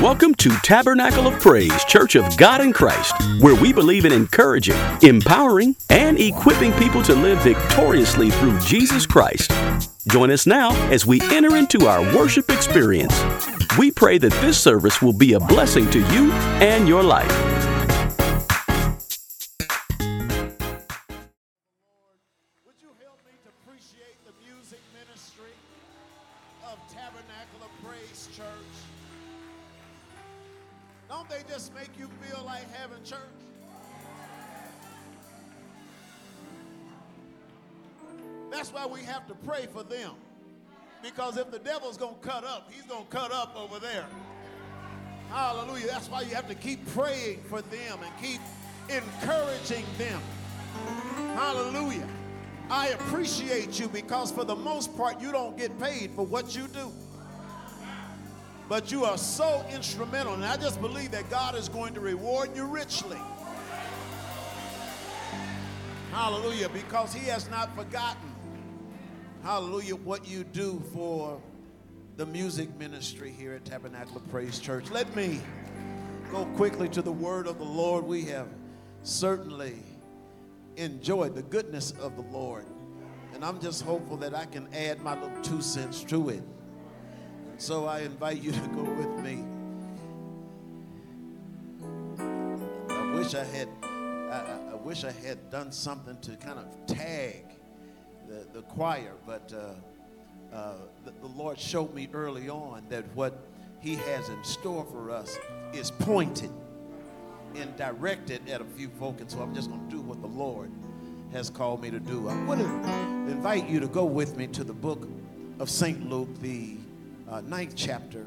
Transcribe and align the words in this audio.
Welcome 0.00 0.34
to 0.36 0.48
Tabernacle 0.62 1.26
of 1.26 1.38
Praise, 1.40 1.84
Church 1.84 2.16
of 2.16 2.34
God 2.38 2.62
in 2.62 2.72
Christ, 2.72 3.12
where 3.40 3.54
we 3.54 3.70
believe 3.70 4.06
in 4.06 4.12
encouraging, 4.12 4.78
empowering, 5.02 5.76
and 5.90 6.18
equipping 6.18 6.72
people 6.72 7.02
to 7.02 7.14
live 7.14 7.38
victoriously 7.42 8.30
through 8.30 8.58
Jesus 8.60 9.04
Christ. 9.04 9.52
Join 10.08 10.30
us 10.30 10.46
now 10.46 10.70
as 10.90 11.04
we 11.04 11.20
enter 11.24 11.54
into 11.54 11.86
our 11.86 12.00
worship 12.16 12.48
experience. 12.48 13.22
We 13.76 13.90
pray 13.90 14.16
that 14.16 14.32
this 14.40 14.58
service 14.58 15.02
will 15.02 15.12
be 15.12 15.34
a 15.34 15.40
blessing 15.40 15.90
to 15.90 15.98
you 16.14 16.32
and 16.32 16.88
your 16.88 17.02
life. 17.02 17.49
Pray 39.44 39.66
for 39.72 39.82
them. 39.82 40.12
Because 41.02 41.36
if 41.36 41.50
the 41.50 41.58
devil's 41.58 41.96
going 41.96 42.14
to 42.14 42.20
cut 42.20 42.44
up, 42.44 42.70
he's 42.70 42.82
going 42.82 43.04
to 43.04 43.10
cut 43.10 43.32
up 43.32 43.56
over 43.56 43.78
there. 43.78 44.06
Hallelujah. 45.30 45.86
That's 45.86 46.10
why 46.10 46.22
you 46.22 46.34
have 46.34 46.48
to 46.48 46.54
keep 46.54 46.86
praying 46.88 47.42
for 47.48 47.62
them 47.62 47.98
and 48.04 48.22
keep 48.22 48.40
encouraging 48.88 49.84
them. 49.96 50.20
Hallelujah. 51.34 52.06
I 52.68 52.88
appreciate 52.88 53.80
you 53.80 53.88
because 53.88 54.30
for 54.30 54.44
the 54.44 54.54
most 54.54 54.96
part, 54.96 55.20
you 55.20 55.32
don't 55.32 55.56
get 55.56 55.78
paid 55.80 56.12
for 56.12 56.24
what 56.24 56.54
you 56.54 56.68
do. 56.68 56.92
But 58.68 58.92
you 58.92 59.04
are 59.04 59.18
so 59.18 59.64
instrumental, 59.72 60.34
and 60.34 60.44
I 60.44 60.56
just 60.56 60.80
believe 60.80 61.10
that 61.10 61.28
God 61.28 61.56
is 61.56 61.68
going 61.68 61.92
to 61.94 62.00
reward 62.00 62.54
you 62.54 62.66
richly. 62.66 63.18
Hallelujah, 66.12 66.68
because 66.68 67.12
He 67.12 67.26
has 67.26 67.50
not 67.50 67.74
forgotten, 67.74 68.29
hallelujah, 69.42 69.96
what 69.96 70.26
you 70.28 70.44
do 70.44 70.82
for 70.92 71.40
the 72.16 72.26
music 72.26 72.74
ministry 72.78 73.30
here 73.30 73.54
at 73.54 73.64
Tabernacle 73.64 74.16
of 74.16 74.28
Praise 74.30 74.58
Church. 74.58 74.90
Let 74.90 75.14
me 75.16 75.40
go 76.30 76.44
quickly 76.56 76.88
to 76.90 77.02
the 77.02 77.12
word 77.12 77.46
of 77.46 77.58
the 77.58 77.64
Lord. 77.64 78.04
We 78.04 78.24
have 78.26 78.48
certainly 79.02 79.74
enjoyed 80.76 81.34
the 81.34 81.42
goodness 81.42 81.92
of 81.92 82.16
the 82.16 82.22
Lord. 82.22 82.66
And 83.34 83.44
I'm 83.44 83.60
just 83.60 83.82
hopeful 83.82 84.16
that 84.18 84.34
I 84.34 84.44
can 84.44 84.68
add 84.74 85.00
my 85.02 85.14
little 85.20 85.40
two 85.42 85.62
cents 85.62 86.02
to 86.04 86.28
it. 86.28 86.42
So 87.56 87.86
I 87.86 88.00
invite 88.00 88.42
you 88.42 88.52
to 88.52 88.68
go 88.74 88.82
with 88.82 89.24
me. 89.24 89.44
I 92.90 93.12
wish 93.14 93.34
I 93.34 93.44
had, 93.44 93.68
I- 93.82 94.58
I 94.72 94.74
wish 94.82 95.04
I 95.04 95.10
had 95.12 95.50
done 95.50 95.72
something 95.72 96.18
to 96.22 96.36
kind 96.36 96.58
of 96.58 96.66
tag 96.86 97.44
the, 98.30 98.46
the 98.52 98.62
choir, 98.62 99.12
but 99.26 99.52
uh, 99.52 100.54
uh, 100.54 100.74
the, 101.04 101.10
the 101.20 101.26
Lord 101.26 101.58
showed 101.58 101.92
me 101.92 102.08
early 102.12 102.48
on 102.48 102.84
that 102.88 103.04
what 103.16 103.38
He 103.80 103.96
has 103.96 104.28
in 104.28 104.42
store 104.44 104.84
for 104.84 105.10
us 105.10 105.36
is 105.72 105.90
pointed 105.90 106.50
and 107.56 107.76
directed 107.76 108.48
at 108.48 108.60
a 108.60 108.64
few 108.64 108.88
folk, 108.88 109.20
and 109.20 109.28
so 109.28 109.40
I'm 109.40 109.52
just 109.54 109.68
going 109.68 109.84
to 109.84 109.90
do 109.90 110.00
what 110.00 110.20
the 110.20 110.28
Lord 110.28 110.70
has 111.32 111.50
called 111.50 111.82
me 111.82 111.90
to 111.90 111.98
do. 111.98 112.28
I 112.28 112.44
want 112.44 112.60
to 112.60 112.66
invite 113.32 113.68
you 113.68 113.80
to 113.80 113.88
go 113.88 114.04
with 114.04 114.36
me 114.36 114.46
to 114.48 114.62
the 114.62 114.72
book 114.72 115.08
of 115.58 115.68
St. 115.68 116.08
Luke, 116.08 116.28
the 116.40 116.76
uh, 117.28 117.40
ninth 117.40 117.74
chapter. 117.74 118.26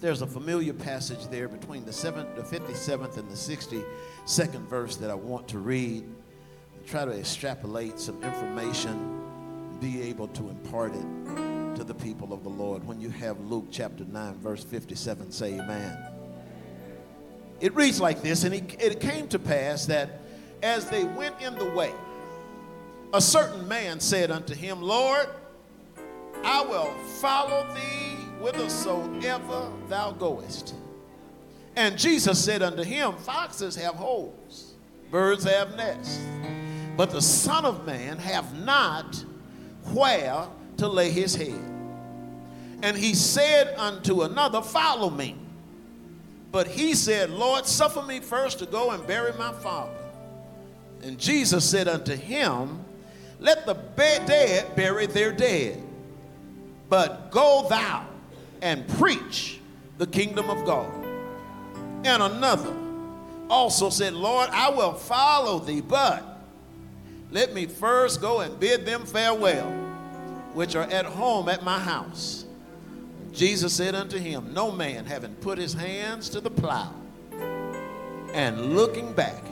There's 0.00 0.22
a 0.22 0.26
familiar 0.26 0.72
passage 0.72 1.26
there 1.28 1.48
between 1.48 1.84
the, 1.84 1.92
seventh, 1.92 2.36
the 2.36 2.42
57th 2.42 3.16
and 3.16 3.28
the 3.28 3.34
62nd 3.34 4.68
verse 4.68 4.96
that 4.96 5.10
I 5.10 5.14
want 5.14 5.48
to 5.48 5.58
read. 5.58 6.04
Try 6.86 7.04
to 7.04 7.10
extrapolate 7.10 7.98
some 7.98 8.22
information, 8.22 9.20
be 9.80 10.02
able 10.02 10.28
to 10.28 10.48
impart 10.48 10.94
it 10.94 11.76
to 11.76 11.82
the 11.82 11.94
people 11.94 12.32
of 12.32 12.44
the 12.44 12.48
Lord. 12.48 12.86
When 12.86 13.00
you 13.00 13.10
have 13.10 13.40
Luke 13.40 13.66
chapter 13.72 14.04
9, 14.04 14.34
verse 14.36 14.62
57, 14.62 15.32
say 15.32 15.54
amen. 15.54 15.98
It 17.60 17.74
reads 17.74 18.00
like 18.00 18.22
this 18.22 18.44
And 18.44 18.54
it, 18.54 18.76
it 18.80 19.00
came 19.00 19.26
to 19.28 19.38
pass 19.38 19.86
that 19.86 20.20
as 20.62 20.88
they 20.88 21.02
went 21.04 21.40
in 21.40 21.56
the 21.56 21.68
way, 21.70 21.92
a 23.12 23.20
certain 23.20 23.66
man 23.66 23.98
said 23.98 24.30
unto 24.30 24.54
him, 24.54 24.80
Lord, 24.80 25.28
I 26.44 26.62
will 26.62 26.92
follow 27.20 27.66
thee 27.74 28.16
whithersoever 28.40 29.72
thou 29.88 30.12
goest. 30.12 30.74
And 31.74 31.98
Jesus 31.98 32.42
said 32.42 32.62
unto 32.62 32.84
him, 32.84 33.16
Foxes 33.16 33.74
have 33.76 33.94
holes, 33.94 34.74
birds 35.10 35.44
have 35.44 35.76
nests, 35.76 36.20
but 36.96 37.10
the 37.10 37.22
Son 37.22 37.64
of 37.64 37.86
Man 37.86 38.18
have 38.18 38.58
not 38.64 39.24
where 39.92 40.46
to 40.78 40.88
lay 40.88 41.10
his 41.10 41.34
head. 41.34 41.60
And 42.82 42.96
he 42.96 43.14
said 43.14 43.74
unto 43.78 44.22
another, 44.22 44.62
Follow 44.62 45.10
me. 45.10 45.36
But 46.52 46.68
he 46.68 46.94
said, 46.94 47.30
Lord, 47.30 47.66
suffer 47.66 48.02
me 48.02 48.20
first 48.20 48.58
to 48.60 48.66
go 48.66 48.90
and 48.92 49.06
bury 49.06 49.32
my 49.34 49.52
father. 49.52 49.92
And 51.02 51.18
Jesus 51.18 51.68
said 51.68 51.88
unto 51.88 52.14
him, 52.14 52.84
Let 53.40 53.66
the 53.66 53.74
dead 53.74 54.74
bury 54.74 55.06
their 55.06 55.32
dead, 55.32 55.82
but 56.88 57.30
go 57.30 57.66
thou 57.68 58.06
and 58.62 58.86
preach 58.88 59.60
the 59.98 60.06
kingdom 60.06 60.48
of 60.50 60.64
God. 60.64 60.92
And 62.04 62.22
another 62.22 62.74
also 63.50 63.90
said, 63.90 64.14
Lord, 64.14 64.48
I 64.50 64.70
will 64.70 64.92
follow 64.94 65.58
thee, 65.58 65.80
but 65.80 66.35
let 67.30 67.52
me 67.52 67.66
first 67.66 68.20
go 68.20 68.40
and 68.40 68.58
bid 68.58 68.86
them 68.86 69.04
farewell, 69.04 69.70
which 70.54 70.76
are 70.76 70.84
at 70.84 71.04
home 71.04 71.48
at 71.48 71.62
my 71.62 71.78
house. 71.78 72.44
Jesus 73.32 73.74
said 73.74 73.94
unto 73.94 74.18
him, 74.18 74.54
No 74.54 74.70
man 74.70 75.04
having 75.04 75.34
put 75.36 75.58
his 75.58 75.74
hands 75.74 76.28
to 76.30 76.40
the 76.40 76.50
plow 76.50 76.94
and 78.36 78.76
looking 78.76 79.12
back 79.14 79.42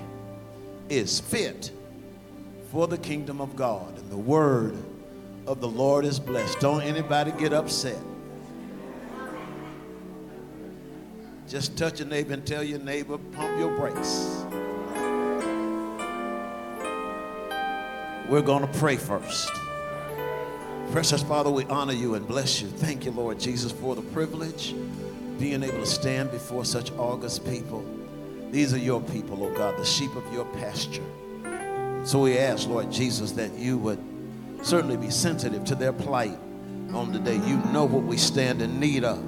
is 0.91 1.19
fit 1.19 1.71
for 2.71 2.87
the 2.87 2.99
kingdom 2.99 3.41
of 3.41 3.57
God. 3.57 3.99
And 3.99 4.11
the 4.11 4.17
word 4.17 4.77
of 5.47 5.61
the 5.61 5.69
Lord 5.69 6.05
is 6.05 6.21
blessed. 6.21 6.61
Don't 6.61 6.83
anybody 6.83 7.33
get 7.33 7.55
upset. 7.55 7.99
Just 11.49 11.79
touch 11.79 12.01
your 12.01 12.09
neighbor 12.09 12.35
and 12.35 12.47
tell 12.47 12.63
your 12.63 12.79
neighbor, 12.79 13.17
pump 13.17 13.59
your 13.59 13.75
brakes. 13.77 14.45
We're 18.29 18.41
going 18.41 18.67
to 18.67 18.79
pray 18.79 18.97
first. 18.97 19.51
Precious 20.93 21.23
Father, 21.23 21.51
we 21.51 21.65
honor 21.67 21.93
you 21.93 22.15
and 22.15 22.27
bless 22.27 22.63
you. 22.63 22.69
Thank 22.69 23.05
you, 23.05 23.11
Lord 23.11 23.39
Jesus, 23.39 23.71
for 23.71 23.95
the 23.95 24.01
privilege 24.01 24.75
being 25.39 25.63
able 25.63 25.81
to 25.81 25.87
stand 25.87 26.31
before 26.31 26.65
such 26.65 26.91
august 26.93 27.45
people. 27.45 27.85
These 28.51 28.73
are 28.73 28.79
your 28.79 29.03
people, 29.03 29.45
oh 29.45 29.53
God, 29.55 29.77
the 29.77 29.85
sheep 29.85 30.15
of 30.17 30.33
your 30.33 30.47
pasture. 30.47 31.03
So 32.05 32.21
we 32.21 32.39
ask, 32.39 32.67
Lord 32.67 32.91
Jesus, 32.91 33.33
that 33.33 33.53
you 33.59 33.77
would 33.77 34.03
certainly 34.63 34.97
be 34.97 35.11
sensitive 35.11 35.65
to 35.67 35.75
their 35.75 35.93
plight 35.93 36.39
on 36.95 37.13
today. 37.13 37.35
You 37.35 37.57
know 37.73 37.85
what 37.85 38.05
we 38.05 38.17
stand 38.17 38.63
in 38.63 38.81
need 38.81 39.05
of. 39.05 39.23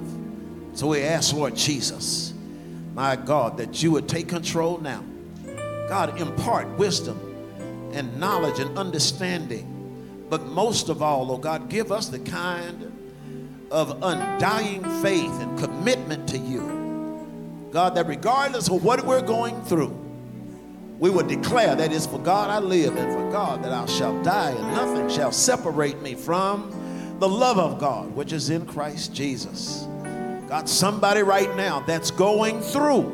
So 0.73 0.87
we 0.87 1.03
ask, 1.03 1.35
Lord 1.35 1.55
Jesus, 1.55 2.33
my 2.95 3.15
God, 3.15 3.57
that 3.57 3.83
you 3.83 3.91
would 3.91 4.09
take 4.09 4.27
control 4.27 4.79
now. 4.79 5.03
God, 5.87 6.19
impart 6.19 6.67
wisdom 6.79 7.26
and 7.97 8.19
knowledge 8.19 8.59
and 8.59 8.77
understanding. 8.77 9.73
But 10.29 10.45
most 10.45 10.89
of 10.89 11.01
all, 11.01 11.31
oh 11.31 11.37
God, 11.37 11.69
give 11.69 11.91
us 11.91 12.07
the 12.09 12.19
kind 12.19 12.91
of 13.71 14.01
undying 14.03 14.83
faith 15.01 15.31
and 15.41 15.57
commitment 15.59 16.29
to 16.29 16.37
you. 16.37 17.69
God, 17.71 17.95
that 17.95 18.07
regardless 18.07 18.69
of 18.69 18.83
what 18.83 19.05
we're 19.05 19.21
going 19.21 19.61
through, 19.63 19.95
we 20.99 21.09
will 21.09 21.25
declare 21.25 21.75
that 21.75 21.93
it's 21.93 22.07
for 22.07 22.17
God 22.19 22.49
I 22.49 22.59
live 22.59 22.95
and 22.95 23.11
for 23.13 23.31
God 23.31 23.63
that 23.63 23.71
I 23.71 23.85
shall 23.85 24.21
die, 24.23 24.51
and 24.51 24.67
nothing 24.73 25.09
shall 25.09 25.31
separate 25.31 26.01
me 26.01 26.15
from 26.15 26.73
the 27.19 27.29
love 27.29 27.59
of 27.59 27.79
God, 27.79 28.15
which 28.15 28.33
is 28.33 28.49
in 28.49 28.65
Christ 28.65 29.13
Jesus. 29.13 29.87
God, 30.47 30.67
somebody 30.69 31.21
right 31.23 31.53
now 31.55 31.81
that's 31.81 32.09
going 32.09 32.61
through, 32.61 33.13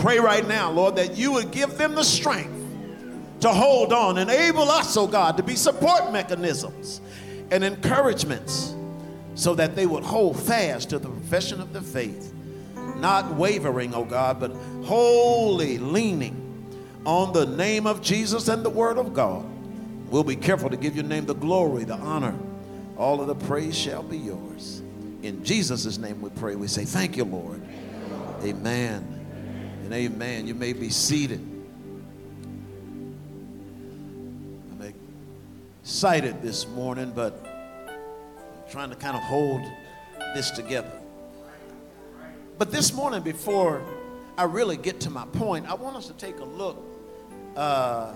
pray 0.00 0.18
right 0.18 0.46
now, 0.46 0.70
Lord, 0.70 0.96
that 0.96 1.16
you 1.16 1.32
would 1.32 1.50
give 1.50 1.76
them 1.78 1.94
the 1.94 2.04
strength 2.04 2.51
to 3.42 3.48
hold 3.50 3.92
on. 3.92 4.18
Enable 4.18 4.70
us, 4.70 4.96
oh 4.96 5.06
God, 5.06 5.36
to 5.36 5.42
be 5.42 5.56
support 5.56 6.12
mechanisms 6.12 7.00
and 7.50 7.62
encouragements 7.62 8.74
so 9.34 9.54
that 9.54 9.76
they 9.76 9.84
would 9.84 10.04
hold 10.04 10.40
fast 10.40 10.90
to 10.90 10.98
the 10.98 11.08
profession 11.08 11.60
of 11.60 11.72
the 11.72 11.80
faith, 11.80 12.32
not 12.96 13.34
wavering, 13.34 13.94
oh 13.94 14.04
God, 14.04 14.38
but 14.38 14.50
wholly 14.84 15.78
leaning 15.78 16.38
on 17.04 17.32
the 17.32 17.44
name 17.44 17.86
of 17.86 18.00
Jesus 18.00 18.46
and 18.48 18.64
the 18.64 18.70
word 18.70 18.96
of 18.96 19.12
God. 19.12 19.44
We'll 20.08 20.24
be 20.24 20.36
careful 20.36 20.70
to 20.70 20.76
give 20.76 20.94
your 20.94 21.04
name 21.04 21.26
the 21.26 21.34
glory, 21.34 21.84
the 21.84 21.94
honor. 21.94 22.38
All 22.96 23.20
of 23.20 23.26
the 23.26 23.46
praise 23.46 23.76
shall 23.76 24.02
be 24.02 24.18
yours. 24.18 24.82
In 25.22 25.42
Jesus' 25.42 25.98
name 25.98 26.20
we 26.20 26.30
pray. 26.30 26.54
We 26.54 26.68
say, 26.68 26.84
Thank 26.84 27.16
you, 27.16 27.24
Lord. 27.24 27.62
Amen. 28.44 29.80
And 29.84 29.92
amen. 29.92 30.46
You 30.46 30.54
may 30.54 30.74
be 30.74 30.90
seated. 30.90 31.51
Excited 35.82 36.40
this 36.42 36.68
morning, 36.68 37.10
but 37.12 37.44
I'm 37.88 38.70
trying 38.70 38.90
to 38.90 38.94
kind 38.94 39.16
of 39.16 39.22
hold 39.24 39.62
this 40.32 40.52
together. 40.52 40.92
But 42.56 42.70
this 42.70 42.92
morning, 42.92 43.20
before 43.22 43.82
I 44.38 44.44
really 44.44 44.76
get 44.76 45.00
to 45.00 45.10
my 45.10 45.24
point, 45.24 45.68
I 45.68 45.74
want 45.74 45.96
us 45.96 46.06
to 46.06 46.12
take 46.12 46.38
a 46.38 46.44
look 46.44 46.80
uh, 47.56 48.12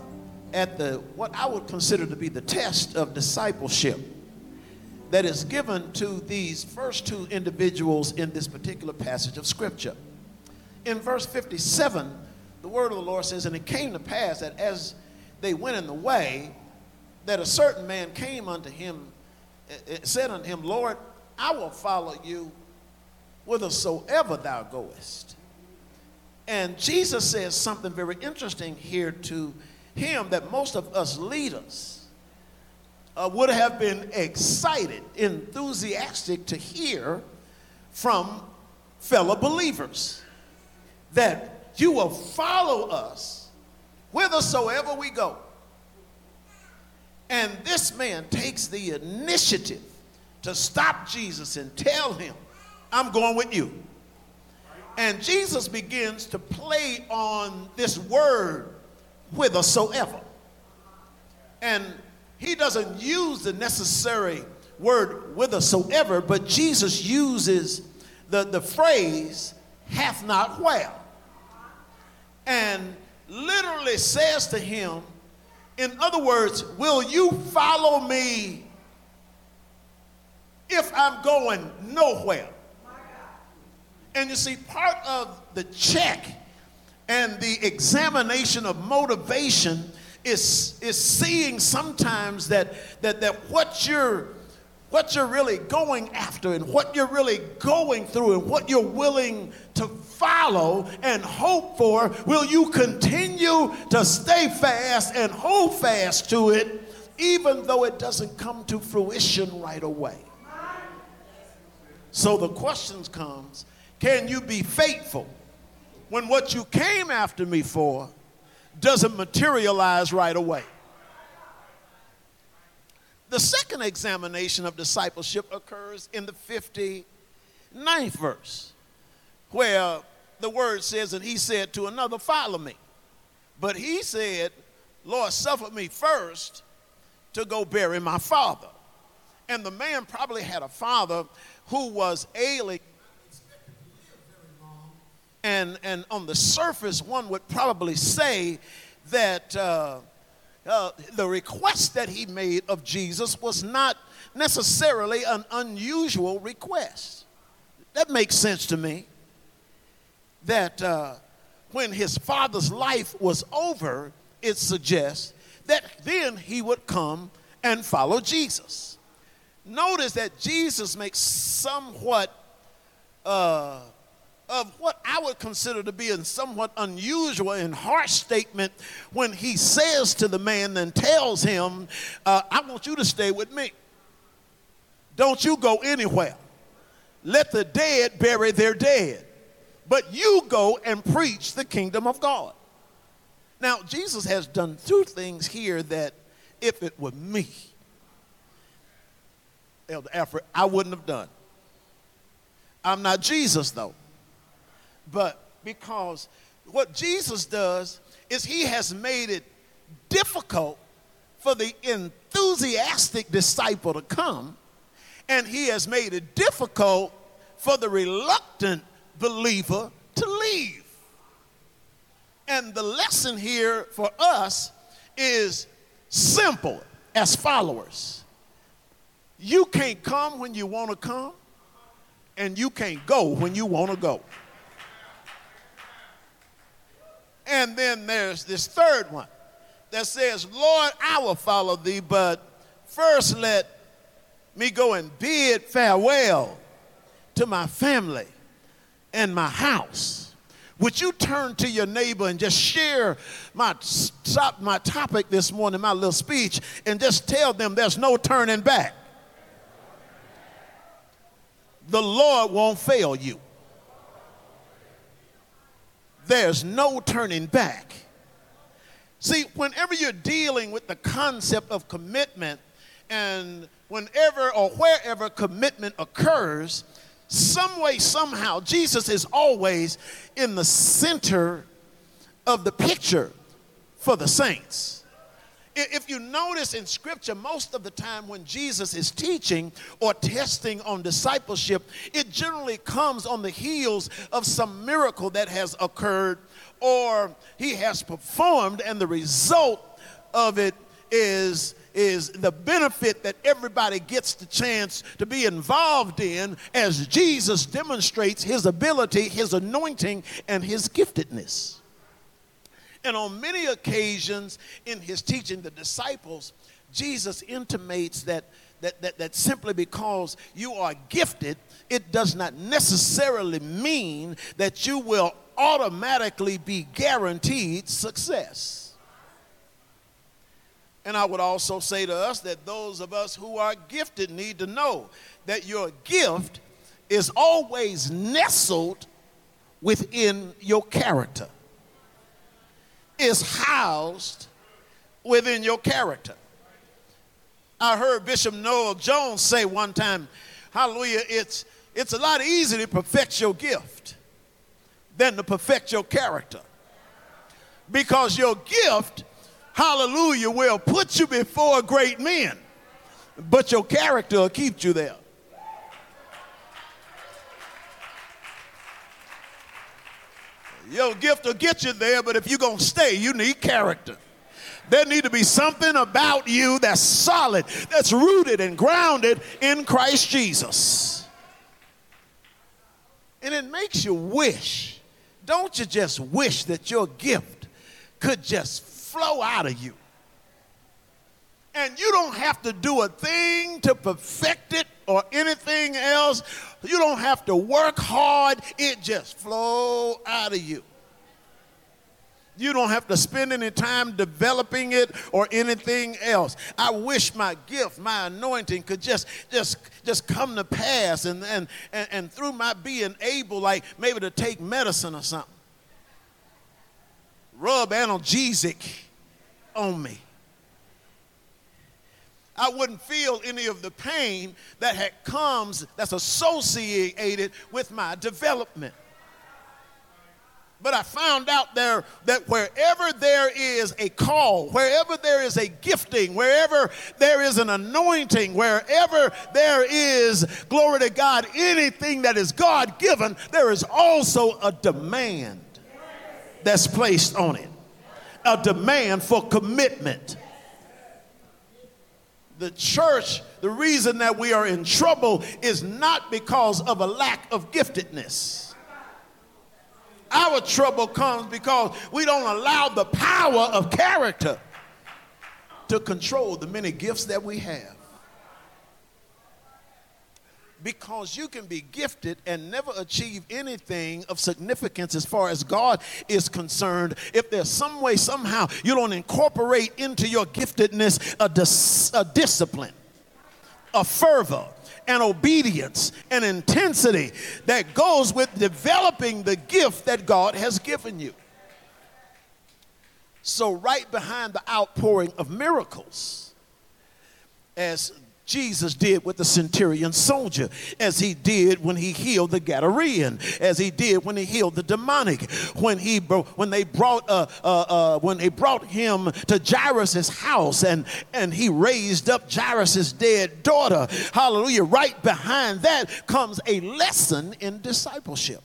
at 0.55 0.79
the 0.79 1.03
what 1.17 1.35
I 1.35 1.47
would 1.47 1.67
consider 1.67 2.07
to 2.07 2.15
be 2.15 2.29
the 2.29 2.41
test 2.41 2.95
of 2.95 3.15
discipleship 3.15 3.99
that 5.11 5.25
is 5.25 5.43
given 5.43 5.91
to 5.95 6.21
these 6.21 6.63
first 6.63 7.05
two 7.05 7.27
individuals 7.33 8.13
in 8.13 8.31
this 8.31 8.47
particular 8.47 8.93
passage 8.93 9.39
of 9.39 9.45
Scripture. 9.45 9.97
In 10.85 11.01
verse 11.01 11.27
57, 11.27 12.17
the 12.63 12.69
word 12.69 12.93
of 12.93 12.99
the 12.99 13.03
Lord 13.03 13.25
says, 13.25 13.45
And 13.45 13.57
it 13.57 13.67
came 13.67 13.93
to 13.93 13.99
pass 13.99 14.39
that 14.39 14.57
as 14.57 14.95
they 15.41 15.53
went 15.53 15.77
in 15.77 15.89
the 15.89 15.93
way, 15.93 16.55
that 17.27 17.41
a 17.41 17.47
certain 17.47 17.87
man 17.87 18.13
came 18.15 18.49
unto 18.49 18.71
him, 18.71 19.09
said 20.03 20.31
unto 20.31 20.47
him, 20.47 20.63
Lord, 20.63 20.97
I 21.39 21.53
will 21.53 21.71
follow 21.71 22.15
you 22.25 22.51
whithersoever 23.45 24.37
thou 24.37 24.63
goest. 24.63 25.37
And 26.49 26.79
Jesus 26.79 27.29
says 27.29 27.55
something 27.55 27.93
very 27.93 28.17
interesting 28.21 28.77
here 28.77 29.11
to 29.11 29.53
him 29.95 30.29
that 30.31 30.51
most 30.51 30.77
of 30.77 30.95
us 30.95 31.19
leaders 31.19 32.07
uh, 33.17 33.29
would 33.33 33.51
have 33.51 33.79
been 33.79 34.09
excited, 34.13 35.03
enthusiastic 35.17 36.47
to 36.47 36.57
hear 36.57 37.23
from 37.91 38.43
fellow 39.01 39.35
believers 39.35 40.23
that 41.15 41.73
you 41.77 41.93
will 41.93 42.11
follow 42.11 42.89
us 42.89 43.49
whithersoever 44.13 44.95
we 44.95 45.11
go. 45.11 45.37
And 47.29 47.53
this 47.65 47.97
man 47.97 48.27
takes 48.31 48.69
the 48.69 48.93
initiative 48.93 49.83
to 50.43 50.55
stop 50.55 51.09
Jesus 51.09 51.57
and 51.57 51.75
tell 51.77 52.13
him, 52.13 52.35
I'm 52.93 53.11
going 53.11 53.37
with 53.37 53.55
you. 53.55 53.73
And 54.99 55.23
Jesus 55.23 55.69
begins 55.69 56.27
to 56.27 56.39
play 56.39 57.05
on 57.11 57.69
this 57.77 57.99
word 57.99 58.75
whithersoever. 59.33 60.21
And 61.61 61.85
he 62.39 62.55
doesn't 62.55 63.01
use 63.01 63.43
the 63.43 63.53
necessary 63.53 64.43
word 64.79 65.35
whithersoever, 65.35 66.21
but 66.21 66.47
Jesus 66.47 67.05
uses 67.05 67.83
the, 68.31 68.45
the 68.45 68.61
phrase 68.61 69.55
hath 69.89 70.25
not 70.27 70.61
where. 70.61 70.93
And 72.47 72.95
literally 73.29 73.99
says 73.99 74.47
to 74.49 74.59
him, 74.59 75.03
in 75.79 75.97
other 76.01 76.23
words, 76.23 76.65
will 76.79 77.03
you 77.03 77.31
follow 77.31 78.01
me 78.07 78.65
if 80.71 80.91
I'm 80.95 81.23
going 81.23 81.71
nowhere? 81.83 82.49
And 84.15 84.31
you 84.31 84.37
see, 84.37 84.57
part 84.57 84.97
of 85.07 85.43
the 85.55 85.65
check 85.65 86.25
and 87.09 87.39
the 87.41 87.59
examination 87.63 88.65
of 88.65 88.83
motivation 88.87 89.91
is, 90.25 90.79
is 90.81 90.99
seeing 90.99 91.61
sometimes 91.61 92.49
that, 92.49 92.75
that, 93.03 93.21
that 93.21 93.35
what 93.51 93.87
you're 93.87 94.29
what 94.91 95.15
you're 95.15 95.27
really 95.27 95.59
going 95.59 96.09
after 96.11 96.53
and 96.53 96.67
what 96.69 96.95
you're 96.95 97.09
really 97.09 97.41
going 97.59 98.07
through 98.07 98.35
and 98.35 98.47
what 98.47 98.69
you're 98.69 98.81
willing 98.81 99.53
to 99.75 99.89
follow 99.89 100.89
and 101.03 101.23
hope 101.23 101.77
for, 101.77 102.15
will 102.27 102.45
you 102.45 102.71
continue 102.71 103.75
to 103.91 104.05
stay 104.05 104.49
fast 104.49 105.15
and 105.15 105.33
hold 105.33 105.75
fast 105.75 106.31
to 106.31 106.51
it 106.51 106.83
even 107.19 107.67
though 107.67 107.85
it 107.85 107.99
doesn't 107.99 108.37
come 108.39 108.65
to 108.67 108.79
fruition 108.79 109.61
right 109.61 109.83
away? 109.83 110.17
So 112.13 112.37
the 112.37 112.49
questions 112.49 113.09
comes, 113.09 113.67
can 113.99 114.29
you 114.29 114.41
be 114.41 114.63
faithful 114.63 115.27
when 116.09 116.29
what 116.29 116.55
you 116.55 116.65
came 116.67 117.11
after 117.11 117.45
me 117.45 117.63
for 117.63 118.09
doesn't 118.81 119.17
materialize 119.17 120.13
right 120.13 120.37
away? 120.37 120.63
The 123.37 123.41
second 123.41 123.83
examination 123.83 124.65
of 124.65 124.79
discipleship 124.79 125.45
occurs 125.53 126.09
in 126.15 126.25
the 126.25 126.33
59th 126.33 127.05
verse, 128.19 128.73
where 129.51 129.99
the 130.41 130.49
word 130.49 130.83
says, 130.83 131.13
And 131.13 131.23
he 131.23 131.37
said 131.37 131.75
to 131.75 131.87
another, 131.87 132.19
Follow 132.19 132.57
me. 132.57 132.77
But 133.61 133.77
he 133.77 134.03
said, 134.03 134.53
Lord, 135.05 135.35
suffer 135.35 135.71
me 135.71 135.89
first 135.89 136.63
to 137.35 137.45
go 137.45 137.67
bury 137.67 138.01
my 138.01 138.17
father. 138.17 138.69
And 139.51 139.63
the 139.63 139.71
man 139.71 140.07
probably 140.07 140.43
had 140.43 140.63
a 140.63 140.69
father 140.69 141.27
who 141.67 141.89
was 141.91 142.27
ailing. 142.35 142.81
And, 145.45 145.79
and 145.83 146.07
on 146.11 146.25
the 146.25 146.35
surface, 146.35 147.03
one 147.03 147.29
would 147.29 147.47
probably 147.49 147.97
say 147.97 148.59
that 149.11 149.55
uh, 149.55 149.99
uh, 150.67 150.91
the 151.15 151.27
request 151.27 151.95
that 151.95 152.09
he 152.09 152.27
made 152.27 152.65
of 152.69 152.85
Jesus 152.85 153.41
was 153.41 153.63
not 153.63 153.97
necessarily 154.35 155.25
an 155.25 155.45
unusual 155.51 156.41
request. 156.41 157.25
That 157.95 158.11
makes 158.11 158.35
sense 158.35 158.67
to 158.67 158.77
me. 158.77 159.07
That 160.45 160.83
uh, 160.83 161.15
when 161.73 161.93
his 161.93 162.19
father's 162.19 162.71
life 162.71 163.21
was 163.21 163.45
over, 163.53 164.13
it 164.43 164.57
suggests 164.57 165.33
that 165.67 165.85
then 166.05 166.37
he 166.37 166.63
would 166.63 166.87
come 166.87 167.31
and 167.63 167.85
follow 167.85 168.21
Jesus. 168.21 168.99
Notice 169.65 170.13
that 170.13 170.39
Jesus 170.39 170.97
makes 170.97 171.19
somewhat 171.19 172.33
uh, 173.25 173.81
of 174.49 174.73
what 174.79 175.01
I 175.05 175.21
would 175.21 175.39
consider 175.39 175.83
to 175.83 175.93
be 175.93 176.11
a 176.11 176.25
somewhat 176.25 176.73
unusual 176.77 177.53
and 177.53 177.75
harsh 177.75 178.13
statement 178.13 178.73
when 179.13 179.33
he 179.33 179.57
says 179.57 180.15
to 180.15 180.29
the 180.29 180.39
man 180.39 180.77
and 180.77 180.95
tells 180.95 181.43
him, 181.43 181.89
uh, 182.25 182.43
I 182.51 182.61
want 182.61 182.87
you 182.87 182.97
to 182.97 183.05
stay 183.05 183.33
with 183.33 183.53
me. 183.53 183.73
Don't 185.17 185.45
you 185.45 185.57
go 185.57 185.79
anywhere. 185.79 186.37
Let 187.25 187.51
the 187.51 187.65
dead 187.65 188.19
bury 188.19 188.53
their 188.53 188.75
dead. 188.75 189.25
But 189.89 190.13
you 190.13 190.43
go 190.49 190.79
and 190.85 191.05
preach 191.05 191.55
the 191.55 191.65
kingdom 191.65 192.07
of 192.07 192.21
God. 192.21 192.53
Now, 193.61 193.83
Jesus 193.83 194.25
has 194.25 194.47
done 194.47 194.77
two 194.85 195.05
things 195.05 195.47
here 195.47 195.83
that 195.85 196.15
if 196.61 196.83
it 196.83 196.99
were 197.01 197.13
me, 197.13 197.49
Elder 199.89 200.11
Alfred, 200.13 200.45
I 200.55 200.67
wouldn't 200.67 200.95
have 200.95 201.07
done. 201.07 201.29
I'm 202.85 203.03
not 203.03 203.21
Jesus, 203.21 203.71
though 203.71 203.95
but 205.11 205.41
because 205.65 206.29
what 206.67 206.93
Jesus 206.93 207.45
does 207.45 208.01
is 208.29 208.45
he 208.45 208.65
has 208.65 208.95
made 208.95 209.31
it 209.31 209.45
difficult 210.09 210.79
for 211.39 211.55
the 211.55 211.73
enthusiastic 211.83 213.31
disciple 213.31 213.93
to 213.95 214.03
come, 214.03 214.57
and 215.29 215.47
he 215.47 215.69
has 215.69 215.87
made 215.87 216.13
it 216.15 216.35
difficult 216.35 217.13
for 217.57 217.77
the 217.77 217.89
reluctant 217.89 218.83
believer 219.19 219.91
to 220.15 220.27
leave. 220.27 220.85
And 222.49 222.75
the 222.75 222.83
lesson 222.83 223.37
here 223.37 223.85
for 223.93 224.11
us 224.19 224.71
is 225.17 225.67
simple 226.09 226.83
as 227.15 227.35
followers. 227.35 228.25
You 229.39 229.67
can't 229.67 230.03
come 230.03 230.39
when 230.39 230.55
you 230.55 230.67
want 230.67 230.91
to 230.91 230.97
come, 230.97 231.33
and 232.37 232.59
you 232.59 232.71
can't 232.71 233.05
go 233.07 233.29
when 233.29 233.55
you 233.55 233.67
want 233.67 233.91
to 233.91 233.97
go. 233.97 234.21
And 237.57 237.75
then 237.75 238.07
there's 238.07 238.45
this 238.45 238.67
third 238.67 239.11
one 239.11 239.29
that 239.91 240.07
says, 240.07 240.47
Lord, 240.53 240.93
I 241.03 241.21
will 241.21 241.35
follow 241.35 241.77
thee, 241.77 242.01
but 242.01 242.47
first 242.85 243.39
let 243.39 243.81
me 244.55 244.71
go 244.71 244.93
and 244.93 245.11
bid 245.19 245.63
farewell 245.63 246.59
to 247.35 247.47
my 247.47 247.67
family 247.67 248.27
and 249.15 249.35
my 249.35 249.49
house. 249.49 250.35
Would 250.81 251.01
you 251.01 251.13
turn 251.13 251.55
to 251.55 251.67
your 251.67 251.87
neighbor 251.87 252.29
and 252.29 252.39
just 252.39 252.59
share 252.61 253.17
my, 253.55 253.75
my 254.61 254.77
topic 254.77 255.31
this 255.31 255.51
morning, 255.51 255.81
my 255.81 255.93
little 255.93 256.13
speech, 256.13 256.61
and 256.85 257.01
just 257.01 257.27
tell 257.27 257.55
them 257.55 257.75
there's 257.75 257.97
no 257.97 258.19
turning 258.19 258.61
back? 258.61 258.93
The 261.89 262.03
Lord 262.03 262.53
won't 262.53 262.79
fail 262.79 263.17
you 263.17 263.41
there's 266.27 266.65
no 266.65 267.01
turning 267.01 267.47
back. 267.47 267.95
See, 269.19 269.45
whenever 269.55 269.95
you're 269.95 270.13
dealing 270.13 270.71
with 270.71 270.87
the 270.87 270.97
concept 270.97 271.71
of 271.71 271.89
commitment, 271.89 272.61
and 273.09 273.69
whenever 273.89 274.53
or 274.53 274.71
wherever 274.71 275.31
commitment 275.31 275.95
occurs, 275.99 276.85
some 277.29 277.81
way, 277.81 277.99
somehow, 277.99 278.61
Jesus 278.61 279.09
is 279.09 279.25
always 279.33 279.99
in 280.37 280.55
the 280.55 280.65
center 280.65 281.65
of 282.47 282.65
the 282.65 282.73
picture 282.73 283.33
for 283.97 284.17
the 284.17 284.29
saints. 284.29 285.05
If 285.77 286.09
you 286.09 286.19
notice 286.19 286.73
in 286.73 286.87
scripture, 286.87 287.35
most 287.35 287.75
of 287.75 287.83
the 287.83 287.91
time 287.91 288.27
when 288.27 288.45
Jesus 288.45 288.95
is 288.95 289.11
teaching 289.11 289.73
or 290.01 290.15
testing 290.15 290.81
on 290.81 291.03
discipleship, 291.03 291.89
it 292.15 292.31
generally 292.31 292.79
comes 292.79 293.27
on 293.27 293.43
the 293.43 293.51
heels 293.51 294.09
of 294.33 294.47
some 294.47 294.87
miracle 294.87 295.29
that 295.31 295.51
has 295.51 295.77
occurred 295.79 296.39
or 296.81 297.35
he 297.59 297.75
has 297.75 298.03
performed, 298.03 298.81
and 298.81 298.99
the 298.99 299.07
result 299.07 300.01
of 300.33 300.59
it 300.59 300.75
is 301.11 301.75
is 301.95 302.29
the 302.31 302.53
benefit 302.53 303.23
that 303.23 303.37
everybody 303.43 303.99
gets 303.99 304.35
the 304.35 304.45
chance 304.45 305.03
to 305.17 305.25
be 305.25 305.47
involved 305.47 306.21
in 306.21 306.55
as 306.75 307.07
Jesus 307.07 307.65
demonstrates 307.65 308.43
his 308.43 308.67
ability, 308.67 309.31
his 309.31 309.55
anointing, 309.55 310.23
and 310.47 310.63
his 310.63 310.91
giftedness. 310.91 311.77
And 313.07 313.17
on 313.17 313.41
many 313.41 313.67
occasions 313.67 314.59
in 314.85 315.01
his 315.01 315.23
teaching 315.23 315.63
the 315.63 315.71
disciples, 315.71 316.53
Jesus 316.93 317.43
intimates 317.43 318.23
that, 318.25 318.47
that, 318.81 319.01
that, 319.01 319.17
that 319.19 319.37
simply 319.37 319.73
because 319.73 320.37
you 320.57 320.73
are 320.73 320.93
gifted, 321.09 321.57
it 321.89 322.11
does 322.11 322.35
not 322.35 322.55
necessarily 322.55 323.61
mean 323.61 324.37
that 324.57 324.89
you 324.89 324.99
will 324.99 325.33
automatically 325.57 326.59
be 326.59 326.89
guaranteed 326.95 327.89
success. 327.89 328.95
And 331.05 331.17
I 331.17 331.25
would 331.25 331.39
also 331.39 331.79
say 331.79 332.07
to 332.07 332.15
us 332.15 332.41
that 332.41 332.67
those 332.67 333.01
of 333.01 333.13
us 333.13 333.37
who 333.37 333.59
are 333.59 333.77
gifted 333.87 334.33
need 334.33 334.59
to 334.59 334.67
know 334.67 335.11
that 335.47 335.65
your 335.65 335.93
gift 336.03 336.59
is 337.09 337.31
always 337.37 338.11
nestled 338.11 339.07
within 339.81 340.53
your 340.61 340.83
character, 340.83 341.47
is 343.19 343.43
housed 343.43 344.47
within 345.25 345.63
your 345.63 345.79
character. 345.79 346.35
I 347.81 347.97
heard 347.97 348.25
Bishop 348.25 348.55
Noel 348.55 348.95
Jones 348.95 349.41
say 349.43 349.65
one 349.65 349.93
time, 349.93 350.29
hallelujah, 350.71 351.21
it's, 351.29 351.65
it's 351.95 352.13
a 352.13 352.19
lot 352.19 352.43
easier 352.43 352.81
to 352.81 352.89
perfect 352.89 353.41
your 353.41 353.55
gift 353.55 354.17
than 355.17 355.37
to 355.37 355.43
perfect 355.43 355.93
your 355.93 356.05
character. 356.05 356.61
Because 357.91 358.37
your 358.37 358.57
gift 358.57 359.25
hallelujah, 359.77 360.51
will 360.51 360.79
put 360.79 361.21
you 361.21 361.27
before 361.27 361.83
great 361.83 362.19
men, 362.19 362.57
but 363.51 363.71
your 363.71 363.85
character 363.85 364.39
will 364.39 364.49
keep 364.49 364.83
you 364.83 364.95
there. 364.95 365.17
Your 370.91 371.15
gift 371.15 371.45
will 371.45 371.55
get 371.55 371.85
you 371.85 371.93
there, 371.93 372.23
but 372.23 372.37
if 372.37 372.49
you're 372.49 372.59
going 372.59 372.79
to 372.79 372.85
stay, 372.85 373.15
you 373.15 373.33
need 373.33 373.61
character. 373.61 374.17
There 374.89 375.05
need 375.05 375.25
to 375.25 375.31
be 375.31 375.43
something 375.43 375.97
about 375.97 376.47
you 376.47 376.79
that's 376.79 377.01
solid, 377.01 377.67
that's 377.91 378.13
rooted 378.13 378.61
and 378.61 378.79
grounded 378.79 379.41
in 379.61 379.85
Christ 379.85 380.29
Jesus. 380.29 381.27
And 383.43 383.53
it 383.53 383.65
makes 383.65 384.05
you 384.05 384.15
wish, 384.15 385.01
don't 385.45 385.77
you 385.79 385.87
just 385.87 386.21
wish 386.21 386.65
that 386.65 386.91
your 386.91 387.07
gift 387.07 387.67
could 388.21 388.43
just 388.43 388.85
flow 388.85 389.43
out 389.43 389.67
of 389.67 389.77
you. 389.83 389.93
And 391.75 391.99
you 391.99 392.11
don't 392.13 392.35
have 392.35 392.63
to 392.63 392.73
do 392.73 393.03
a 393.03 393.09
thing 393.09 393.81
to 393.83 393.95
perfect 393.95 394.73
it 394.73 394.87
or 395.07 395.25
anything 395.33 395.97
else. 395.97 396.43
You 396.83 396.99
don't 396.99 397.19
have 397.19 397.45
to 397.47 397.57
work 397.57 397.99
hard. 397.99 398.61
It 398.79 399.03
just 399.03 399.39
flow 399.39 400.21
out 400.27 400.53
of 400.53 400.61
you. 400.61 400.83
You 402.59 402.73
don't 402.73 402.89
have 402.89 403.07
to 403.09 403.17
spend 403.17 403.53
any 403.53 403.71
time 403.71 404.17
developing 404.17 404.93
it 404.93 405.11
or 405.33 405.47
anything 405.51 406.17
else. 406.23 406.57
I 406.79 406.91
wish 406.91 407.35
my 407.35 407.57
gift, 407.67 407.99
my 407.99 408.29
anointing 408.29 408.83
could 408.85 409.03
just 409.03 409.27
just 409.51 409.77
just 410.05 410.27
come 410.27 410.57
to 410.57 410.65
pass 410.65 411.27
and 411.27 411.45
and 411.45 411.69
and, 411.93 412.09
and 412.11 412.33
through 412.33 412.53
my 412.53 412.73
being 412.73 413.15
able 413.21 413.61
like 413.61 413.85
maybe 413.99 414.21
to 414.21 414.31
take 414.31 414.61
medicine 414.61 415.15
or 415.15 415.23
something. 415.23 415.53
Rub 417.59 417.91
analgesic 417.91 419.03
on 419.75 420.03
me. 420.03 420.19
I 422.59 422.71
wouldn't 422.71 423.01
feel 423.01 423.41
any 423.45 423.67
of 423.67 423.83
the 423.83 423.91
pain 423.91 424.55
that 424.81 424.97
had 424.97 425.13
comes 425.25 425.87
that's 425.97 426.13
associated 426.13 427.53
with 427.71 427.91
my 427.91 428.15
development. 428.15 428.95
But 430.83 430.93
I 430.93 431.03
found 431.03 431.49
out 431.49 431.75
there 431.75 432.05
that 432.27 432.49
wherever 432.49 433.13
there 433.19 433.51
is 433.57 433.95
a 433.99 434.11
call, 434.11 434.69
wherever 434.69 435.17
there 435.17 435.43
is 435.43 435.57
a 435.57 435.69
gifting, 435.69 436.35
wherever 436.35 436.91
there 437.19 437.41
is 437.41 437.57
an 437.57 437.71
anointing, 437.71 438.53
wherever 438.53 439.33
there 439.55 439.87
is, 439.91 440.45
glory 440.69 441.01
to 441.01 441.11
God, 441.11 441.47
anything 441.55 442.23
that 442.23 442.37
is 442.37 442.53
God 442.53 442.99
given, 442.99 443.37
there 443.53 443.71
is 443.71 443.85
also 443.91 444.59
a 444.61 444.71
demand 444.71 445.61
that's 446.63 446.87
placed 446.87 447.37
on 447.37 447.57
it 447.57 447.71
a 448.47 448.63
demand 448.63 449.23
for 449.23 449.47
commitment. 449.49 450.37
The 452.59 452.71
church, 452.71 453.43
the 453.61 453.69
reason 453.69 454.19
that 454.19 454.39
we 454.39 454.53
are 454.53 454.67
in 454.67 454.85
trouble 454.85 455.45
is 455.61 455.83
not 455.83 456.31
because 456.31 456.81
of 456.81 457.01
a 457.01 457.07
lack 457.07 457.53
of 457.53 457.71
giftedness. 457.71 458.75
Our 460.31 460.61
trouble 460.61 461.07
comes 461.07 461.47
because 461.47 461.97
we 462.13 462.25
don't 462.25 462.57
allow 462.57 462.89
the 462.89 463.05
power 463.05 463.71
of 463.73 463.91
character 463.91 464.59
to 465.89 466.01
control 466.01 466.57
the 466.57 466.67
many 466.67 466.93
gifts 466.93 467.27
that 467.27 467.43
we 467.43 467.59
have 467.59 467.95
because 470.83 471.37
you 471.37 471.49
can 471.49 471.67
be 471.67 471.81
gifted 471.93 472.39
and 472.47 472.71
never 472.71 472.93
achieve 472.97 473.45
anything 473.51 474.25
of 474.29 474.39
significance 474.39 475.15
as 475.15 475.25
far 475.25 475.49
as 475.49 475.65
God 475.65 476.01
is 476.29 476.49
concerned 476.49 477.15
if 477.33 477.51
there's 477.51 477.71
some 477.71 478.01
way, 478.01 478.17
somehow, 478.17 478.67
you 478.85 478.95
don't 478.95 479.13
incorporate 479.13 479.93
into 479.97 480.29
your 480.29 480.47
giftedness 480.47 481.37
a, 481.41 481.49
dis- 481.49 482.11
a 482.15 482.25
discipline, 482.25 482.93
a 483.95 484.05
fervor, 484.05 484.67
an 485.09 485.23
obedience, 485.23 486.13
an 486.31 486.45
intensity 486.45 487.33
that 487.67 487.95
goes 487.95 488.35
with 488.35 488.53
developing 488.59 489.43
the 489.43 489.57
gift 489.57 490.07
that 490.07 490.27
God 490.27 490.55
has 490.55 490.79
given 490.79 491.21
you. 491.21 491.35
So, 493.43 493.75
right 493.75 494.11
behind 494.11 494.55
the 494.55 494.63
outpouring 494.69 495.33
of 495.39 495.51
miracles, 495.51 496.53
as 497.77 498.13
Jesus 498.47 498.95
did 498.95 499.25
with 499.25 499.37
the 499.37 499.45
centurion 499.45 500.13
soldier, 500.13 500.69
as 501.01 501.19
he 501.19 501.35
did 501.35 501.83
when 501.85 501.97
he 501.97 502.13
healed 502.13 502.53
the 502.53 502.61
Gadarean, 502.61 503.61
as 503.61 503.77
he 503.77 503.91
did 503.91 504.25
when 504.25 504.37
he 504.37 504.45
healed 504.45 504.77
the 504.77 504.85
demonic, 504.85 505.51
when 505.75 505.99
he 505.99 506.19
when 506.19 506.71
they 506.71 506.85
brought 506.85 507.29
uh, 507.29 507.47
uh, 507.65 507.81
uh, 507.89 508.19
when 508.21 508.39
they 508.39 508.49
brought 508.49 508.85
him 508.87 509.33
to 509.49 509.61
Jairus's 509.63 510.29
house 510.29 510.85
and 510.85 511.05
and 511.35 511.53
he 511.53 511.69
raised 511.69 512.31
up 512.31 512.51
Jairus's 512.51 513.13
dead 513.13 513.65
daughter. 513.65 514.07
Hallelujah! 514.33 514.85
Right 514.85 515.21
behind 515.23 515.83
that 515.83 516.27
comes 516.27 516.61
a 516.67 516.81
lesson 516.81 517.55
in 517.61 517.81
discipleship. 517.81 518.63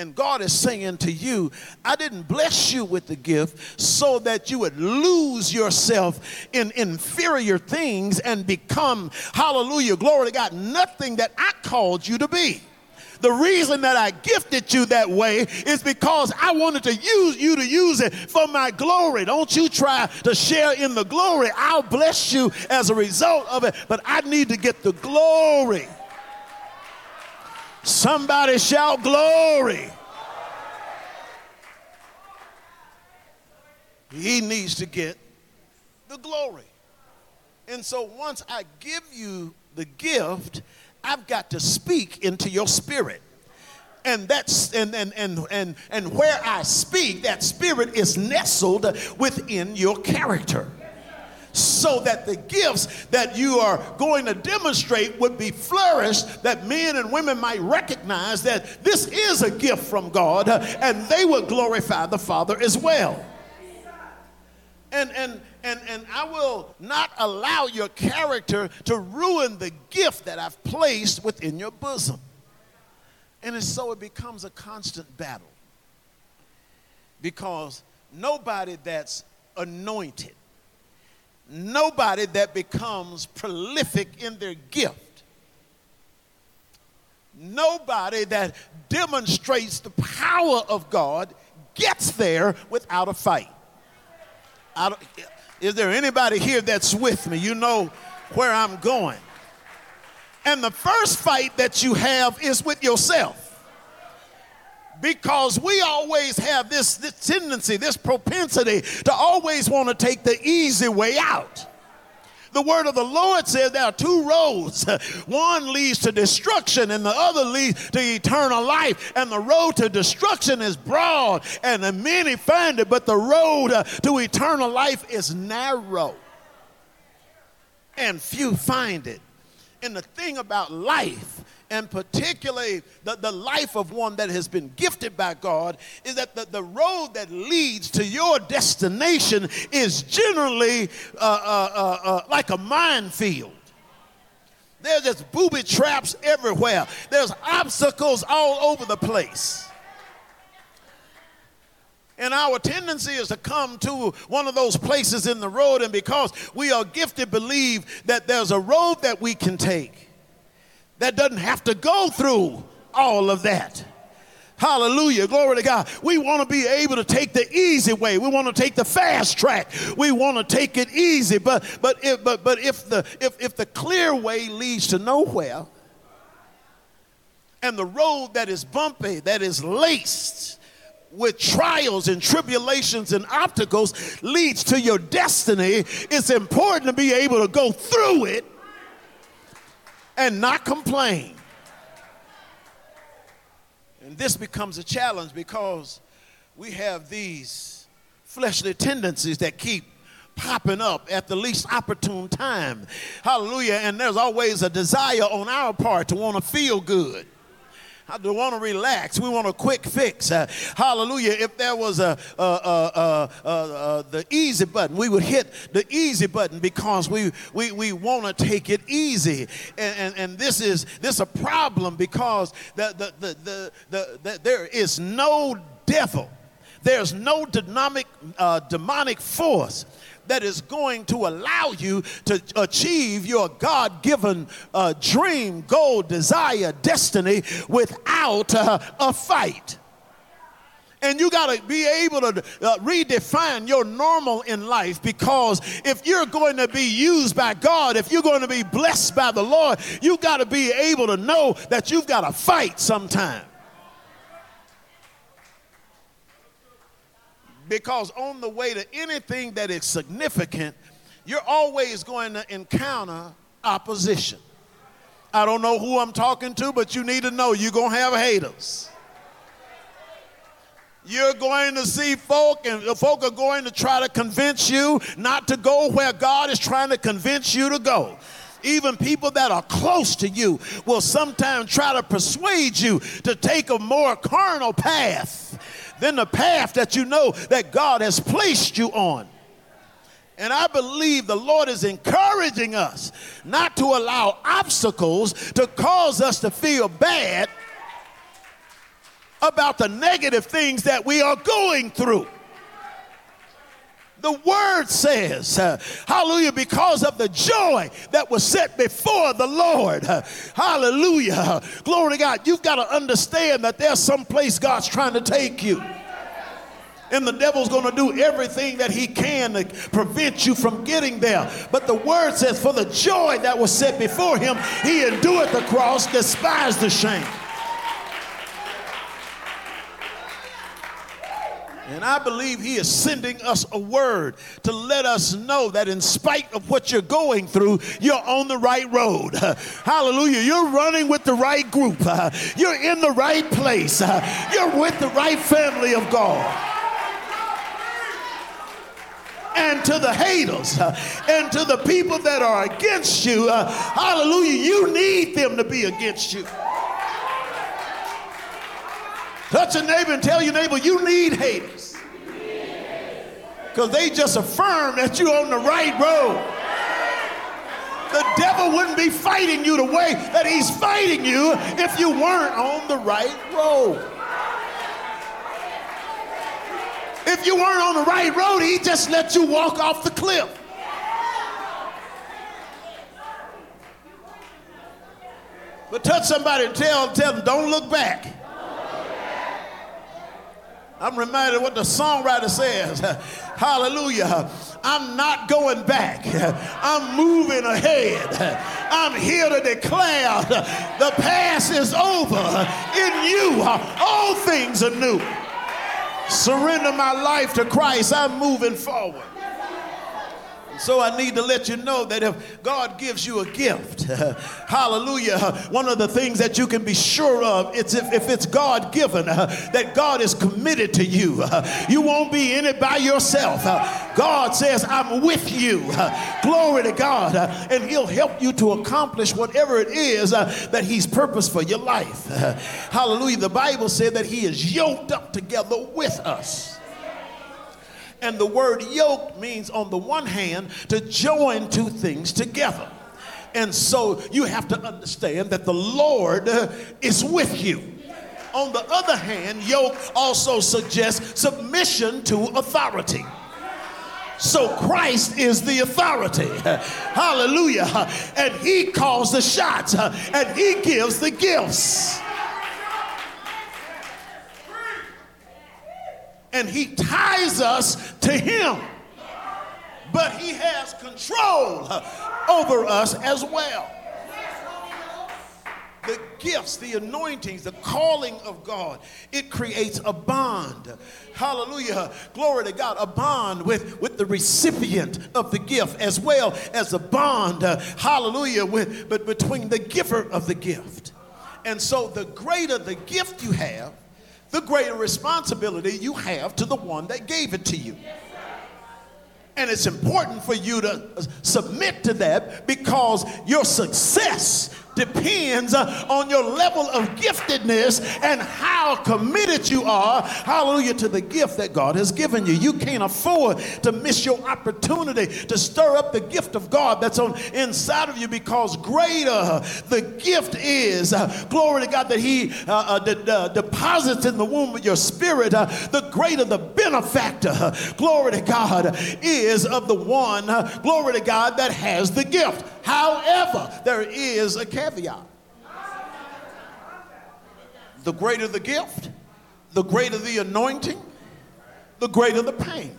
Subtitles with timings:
[0.00, 1.52] And God is saying to you,
[1.84, 7.58] I didn't bless you with the gift so that you would lose yourself in inferior
[7.58, 12.62] things and become, hallelujah, glory to God, nothing that I called you to be.
[13.20, 17.56] The reason that I gifted you that way is because I wanted to use you
[17.56, 19.26] to use it for my glory.
[19.26, 21.50] Don't you try to share in the glory.
[21.54, 25.86] I'll bless you as a result of it, but I need to get the glory.
[28.00, 29.90] Somebody shout glory.
[34.10, 35.18] He needs to get
[36.08, 36.64] the glory.
[37.68, 40.62] And so once I give you the gift,
[41.04, 43.20] I've got to speak into your spirit.
[44.06, 49.76] And that's and and and and, and where I speak, that spirit is nestled within
[49.76, 50.70] your character.
[51.52, 56.96] So that the gifts that you are going to demonstrate would be flourished, that men
[56.96, 62.06] and women might recognize that this is a gift from God and they would glorify
[62.06, 63.24] the Father as well.
[64.92, 70.38] And, and, and, and I will not allow your character to ruin the gift that
[70.38, 72.20] I've placed within your bosom.
[73.42, 75.46] And so it becomes a constant battle.
[77.22, 79.24] Because nobody that's
[79.56, 80.34] anointed,
[81.50, 85.22] nobody that becomes prolific in their gift,
[87.34, 88.54] nobody that
[88.88, 91.34] demonstrates the power of God
[91.74, 93.48] gets there without a fight.
[95.60, 97.36] is there anybody here that's with me?
[97.36, 97.90] You know
[98.34, 99.18] where I'm going.
[100.44, 103.49] And the first fight that you have is with yourself
[105.00, 110.38] because we always have this, this tendency, this propensity to always want to take the
[110.42, 111.66] easy way out.
[112.52, 114.84] The word of the Lord says there are two roads.
[115.26, 119.12] One leads to destruction and the other leads to eternal life.
[119.14, 123.84] And the road to destruction is broad and many find it, but the road uh,
[123.84, 126.16] to eternal life is narrow.
[127.96, 129.20] And few find it.
[129.82, 131.39] And the thing about life
[131.70, 136.34] and particularly the, the life of one that has been gifted by God, is that
[136.34, 142.50] the, the road that leads to your destination is generally uh, uh, uh, uh like
[142.50, 143.52] a minefield.
[144.82, 146.86] There's just booby traps everywhere.
[147.10, 149.66] There's obstacles all over the place.
[152.18, 155.90] And our tendency is to come to one of those places in the road, and
[155.90, 160.09] because we are gifted, believe that there's a road that we can take
[161.00, 162.62] that doesn't have to go through
[162.94, 163.84] all of that.
[164.56, 165.26] Hallelujah.
[165.26, 165.88] Glory to God.
[166.02, 168.18] We want to be able to take the easy way.
[168.18, 169.72] We want to take the fast track.
[169.96, 171.38] We want to take it easy.
[171.38, 175.64] But but if but but if the if, if the clear way leads to nowhere,
[177.62, 180.60] and the road that is bumpy, that is laced
[181.10, 187.40] with trials and tribulations and obstacles leads to your destiny, it's important to be able
[187.40, 188.44] to go through it
[190.20, 191.34] and not complain.
[194.02, 196.00] And this becomes a challenge because
[196.56, 197.86] we have these
[198.24, 199.84] fleshly tendencies that keep
[200.36, 202.86] popping up at the least opportune time.
[203.22, 203.74] Hallelujah.
[203.82, 207.26] And there's always a desire on our part to want to feel good.
[208.10, 209.20] I don't want to relax.
[209.20, 210.30] We want a quick fix.
[210.30, 210.46] Uh,
[210.76, 211.32] hallelujah.
[211.32, 216.58] If there was a, a, a, the easy button, we would hit the easy button
[216.58, 219.46] because we, we, we want to take it easy.
[219.78, 224.40] And, and, and this is this a problem because the, the, the, the, the, the
[224.42, 226.30] there is no devil.
[226.82, 228.06] There's no dynamic,
[228.38, 229.84] uh, demonic force
[230.30, 236.72] that is going to allow you to achieve your God given uh, dream, goal, desire,
[236.82, 239.76] destiny without uh, a fight.
[241.02, 246.06] And you got to be able to uh, redefine your normal in life because if
[246.06, 249.42] you're going to be used by God, if you're going to be blessed by the
[249.42, 253.44] Lord, you got to be able to know that you've got to fight sometime.
[257.70, 260.74] Because on the way to anything that is significant,
[261.24, 264.40] you're always going to encounter opposition.
[265.32, 267.96] I don't know who I'm talking to, but you need to know you're going to
[267.96, 268.90] have haters.
[271.06, 275.00] You're going to see folk, and the folk are going to try to convince you
[275.16, 278.18] not to go where God is trying to convince you to go.
[278.64, 283.70] Even people that are close to you will sometimes try to persuade you to take
[283.70, 285.49] a more carnal path
[286.00, 289.28] than the path that you know that God has placed you on.
[290.38, 293.12] And I believe the Lord is encouraging us
[293.44, 297.50] not to allow obstacles to cause us to feel bad
[299.42, 302.26] about the negative things that we are going through.
[304.20, 310.04] The word says, uh, hallelujah, because of the joy that was set before the Lord.
[310.04, 310.22] Uh,
[310.54, 311.62] hallelujah.
[311.84, 312.46] Glory to God.
[312.46, 315.82] You've got to understand that there's some place God's trying to take you.
[317.12, 321.18] And the devil's going to do everything that he can to prevent you from getting
[321.18, 321.50] there.
[321.72, 325.62] But the word says, for the joy that was set before him, he endured the
[325.62, 327.26] cross, despised the shame.
[331.90, 336.00] And I believe he is sending us a word to let us know that in
[336.00, 339.34] spite of what you're going through, you're on the right road.
[339.84, 340.40] Hallelujah.
[340.40, 341.98] You're running with the right group.
[342.56, 344.00] You're in the right place.
[344.52, 346.66] You're with the right family of God.
[349.56, 350.78] and to the haters
[351.28, 353.48] and to the people that are against you.
[353.48, 354.52] Hallelujah.
[354.52, 356.46] You need them to be against you.
[359.50, 361.96] Touch a neighbor and tell your neighbor you need haters.
[363.68, 366.40] Because they just affirm that you're on the right road.
[368.12, 372.54] The devil wouldn't be fighting you the way that he's fighting you if you weren't
[372.54, 374.04] on the right road.
[377.26, 380.48] If you weren't on the right road, he just let you walk off the cliff.
[385.90, 388.39] But touch somebody and tell, tell them, don't look back.
[391.00, 393.00] I'm reminded of what the songwriter says.
[393.56, 394.50] Hallelujah.
[394.84, 396.26] I'm not going back.
[396.82, 398.58] I'm moving ahead.
[398.90, 400.42] I'm here to declare
[400.98, 402.36] the past is over.
[402.96, 405.20] In you, all things are new.
[406.28, 408.12] Surrender my life to Christ.
[408.14, 409.22] I'm moving forward.
[410.80, 414.04] So I need to let you know that if God gives you a gift,
[414.66, 415.38] hallelujah,
[415.70, 418.90] one of the things that you can be sure of it's if, if it's God
[418.90, 421.42] given, uh, that God is committed to you.
[421.42, 423.60] Uh, you won't be in it by yourself.
[423.66, 425.80] Uh, God says, I'm with you.
[426.42, 427.36] Glory to God.
[427.70, 432.26] And He'll help you to accomplish whatever it is that He's purposed for your life.
[432.90, 433.36] Hallelujah.
[433.36, 436.79] The Bible said that He is yoked up together with us.
[438.22, 442.90] And the word yoke means, on the one hand, to join two things together.
[443.54, 446.48] And so you have to understand that the Lord
[447.00, 447.82] is with you.
[448.52, 453.24] On the other hand, yoke also suggests submission to authority.
[454.38, 456.48] So Christ is the authority.
[457.12, 458.10] Hallelujah.
[458.36, 462.18] And he calls the shots and he gives the gifts.
[466.52, 468.78] And he ties us to him.
[470.12, 471.88] But he has control
[472.48, 473.88] over us as well.
[476.06, 479.00] The gifts, the anointings, the calling of God,
[479.32, 480.92] it creates a bond.
[481.34, 482.10] Hallelujah.
[482.32, 482.96] Glory to God.
[482.98, 487.78] A bond with, with the recipient of the gift as well as a bond, uh,
[487.98, 491.12] hallelujah, with, but between the giver of the gift.
[491.66, 493.92] And so the greater the gift you have,
[494.50, 497.96] the greater responsibility you have to the one that gave it to you.
[499.56, 506.28] And it's important for you to submit to that because your success depends uh, on
[506.28, 511.96] your level of giftedness and how committed you are, hallelujah, to the gift that God
[511.96, 512.52] has given you.
[512.52, 517.18] You can't afford to miss your opportunity to stir up the gift of God that's
[517.18, 522.52] on inside of you because greater the gift is, uh, glory to God, that He
[522.66, 526.58] uh, uh, de- uh, deposits in the womb of your spirit, uh, the greater the
[526.58, 530.46] benefactor, glory to God, is of the one,
[530.82, 532.64] glory to God, that has the gift.
[532.84, 534.89] However, there is a caveat.
[538.02, 539.10] The greater the gift,
[539.72, 541.00] the greater the anointing,
[541.98, 542.98] the greater the pain.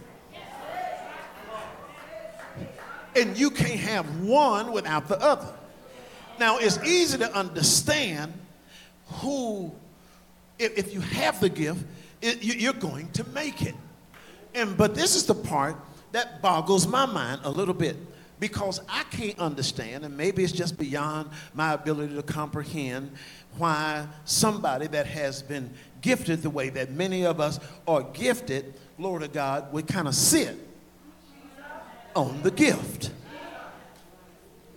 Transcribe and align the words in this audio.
And 3.15 3.38
you 3.38 3.49
can't 3.49 3.80
have 3.80 4.21
one 4.21 4.71
without 4.71 5.08
the 5.08 5.19
other. 5.21 5.54
Now, 6.39 6.60
it's 6.60 6.82
easy 6.84 7.17
to 7.17 7.34
understand 7.36 8.34
who, 9.06 9.71
if, 10.58 10.77
if 10.77 10.93
you 10.93 11.01
have 11.01 11.39
the 11.39 11.49
gift, 11.49 11.84
it, 12.21 12.41
you, 12.41 12.54
you're 12.54 12.73
going 12.73 13.12
to 13.12 13.23
make 13.30 13.62
it. 13.62 13.75
And 14.54 14.77
but 14.77 14.95
this 14.95 15.15
is 15.15 15.25
the 15.25 15.36
part 15.36 15.75
that 16.12 16.41
boggles 16.41 16.88
my 16.88 17.06
mind 17.06 17.41
a 17.43 17.49
little 17.49 17.73
bit 17.73 17.97
because 18.41 18.82
I 18.89 19.04
can't 19.12 19.38
understand, 19.38 20.04
and 20.04 20.17
maybe 20.17 20.43
it's 20.43 20.51
just 20.51 20.75
beyond 20.75 21.30
my 21.54 21.73
ability 21.73 22.15
to 22.15 22.23
comprehend, 22.23 23.12
why 23.56 24.08
somebody 24.25 24.88
that 24.88 25.06
has 25.06 25.43
been 25.43 25.71
gifted 26.01 26.41
the 26.41 26.49
way 26.49 26.69
that 26.69 26.89
many 26.89 27.23
of 27.23 27.39
us 27.39 27.60
are 27.88 28.01
gifted, 28.01 28.73
Lord 28.97 29.21
of 29.21 29.32
God, 29.32 29.71
would 29.71 29.88
kind 29.88 30.08
of 30.08 30.15
sit 30.15 30.58
on 32.15 32.41
the 32.41 32.49
gift 32.49 33.12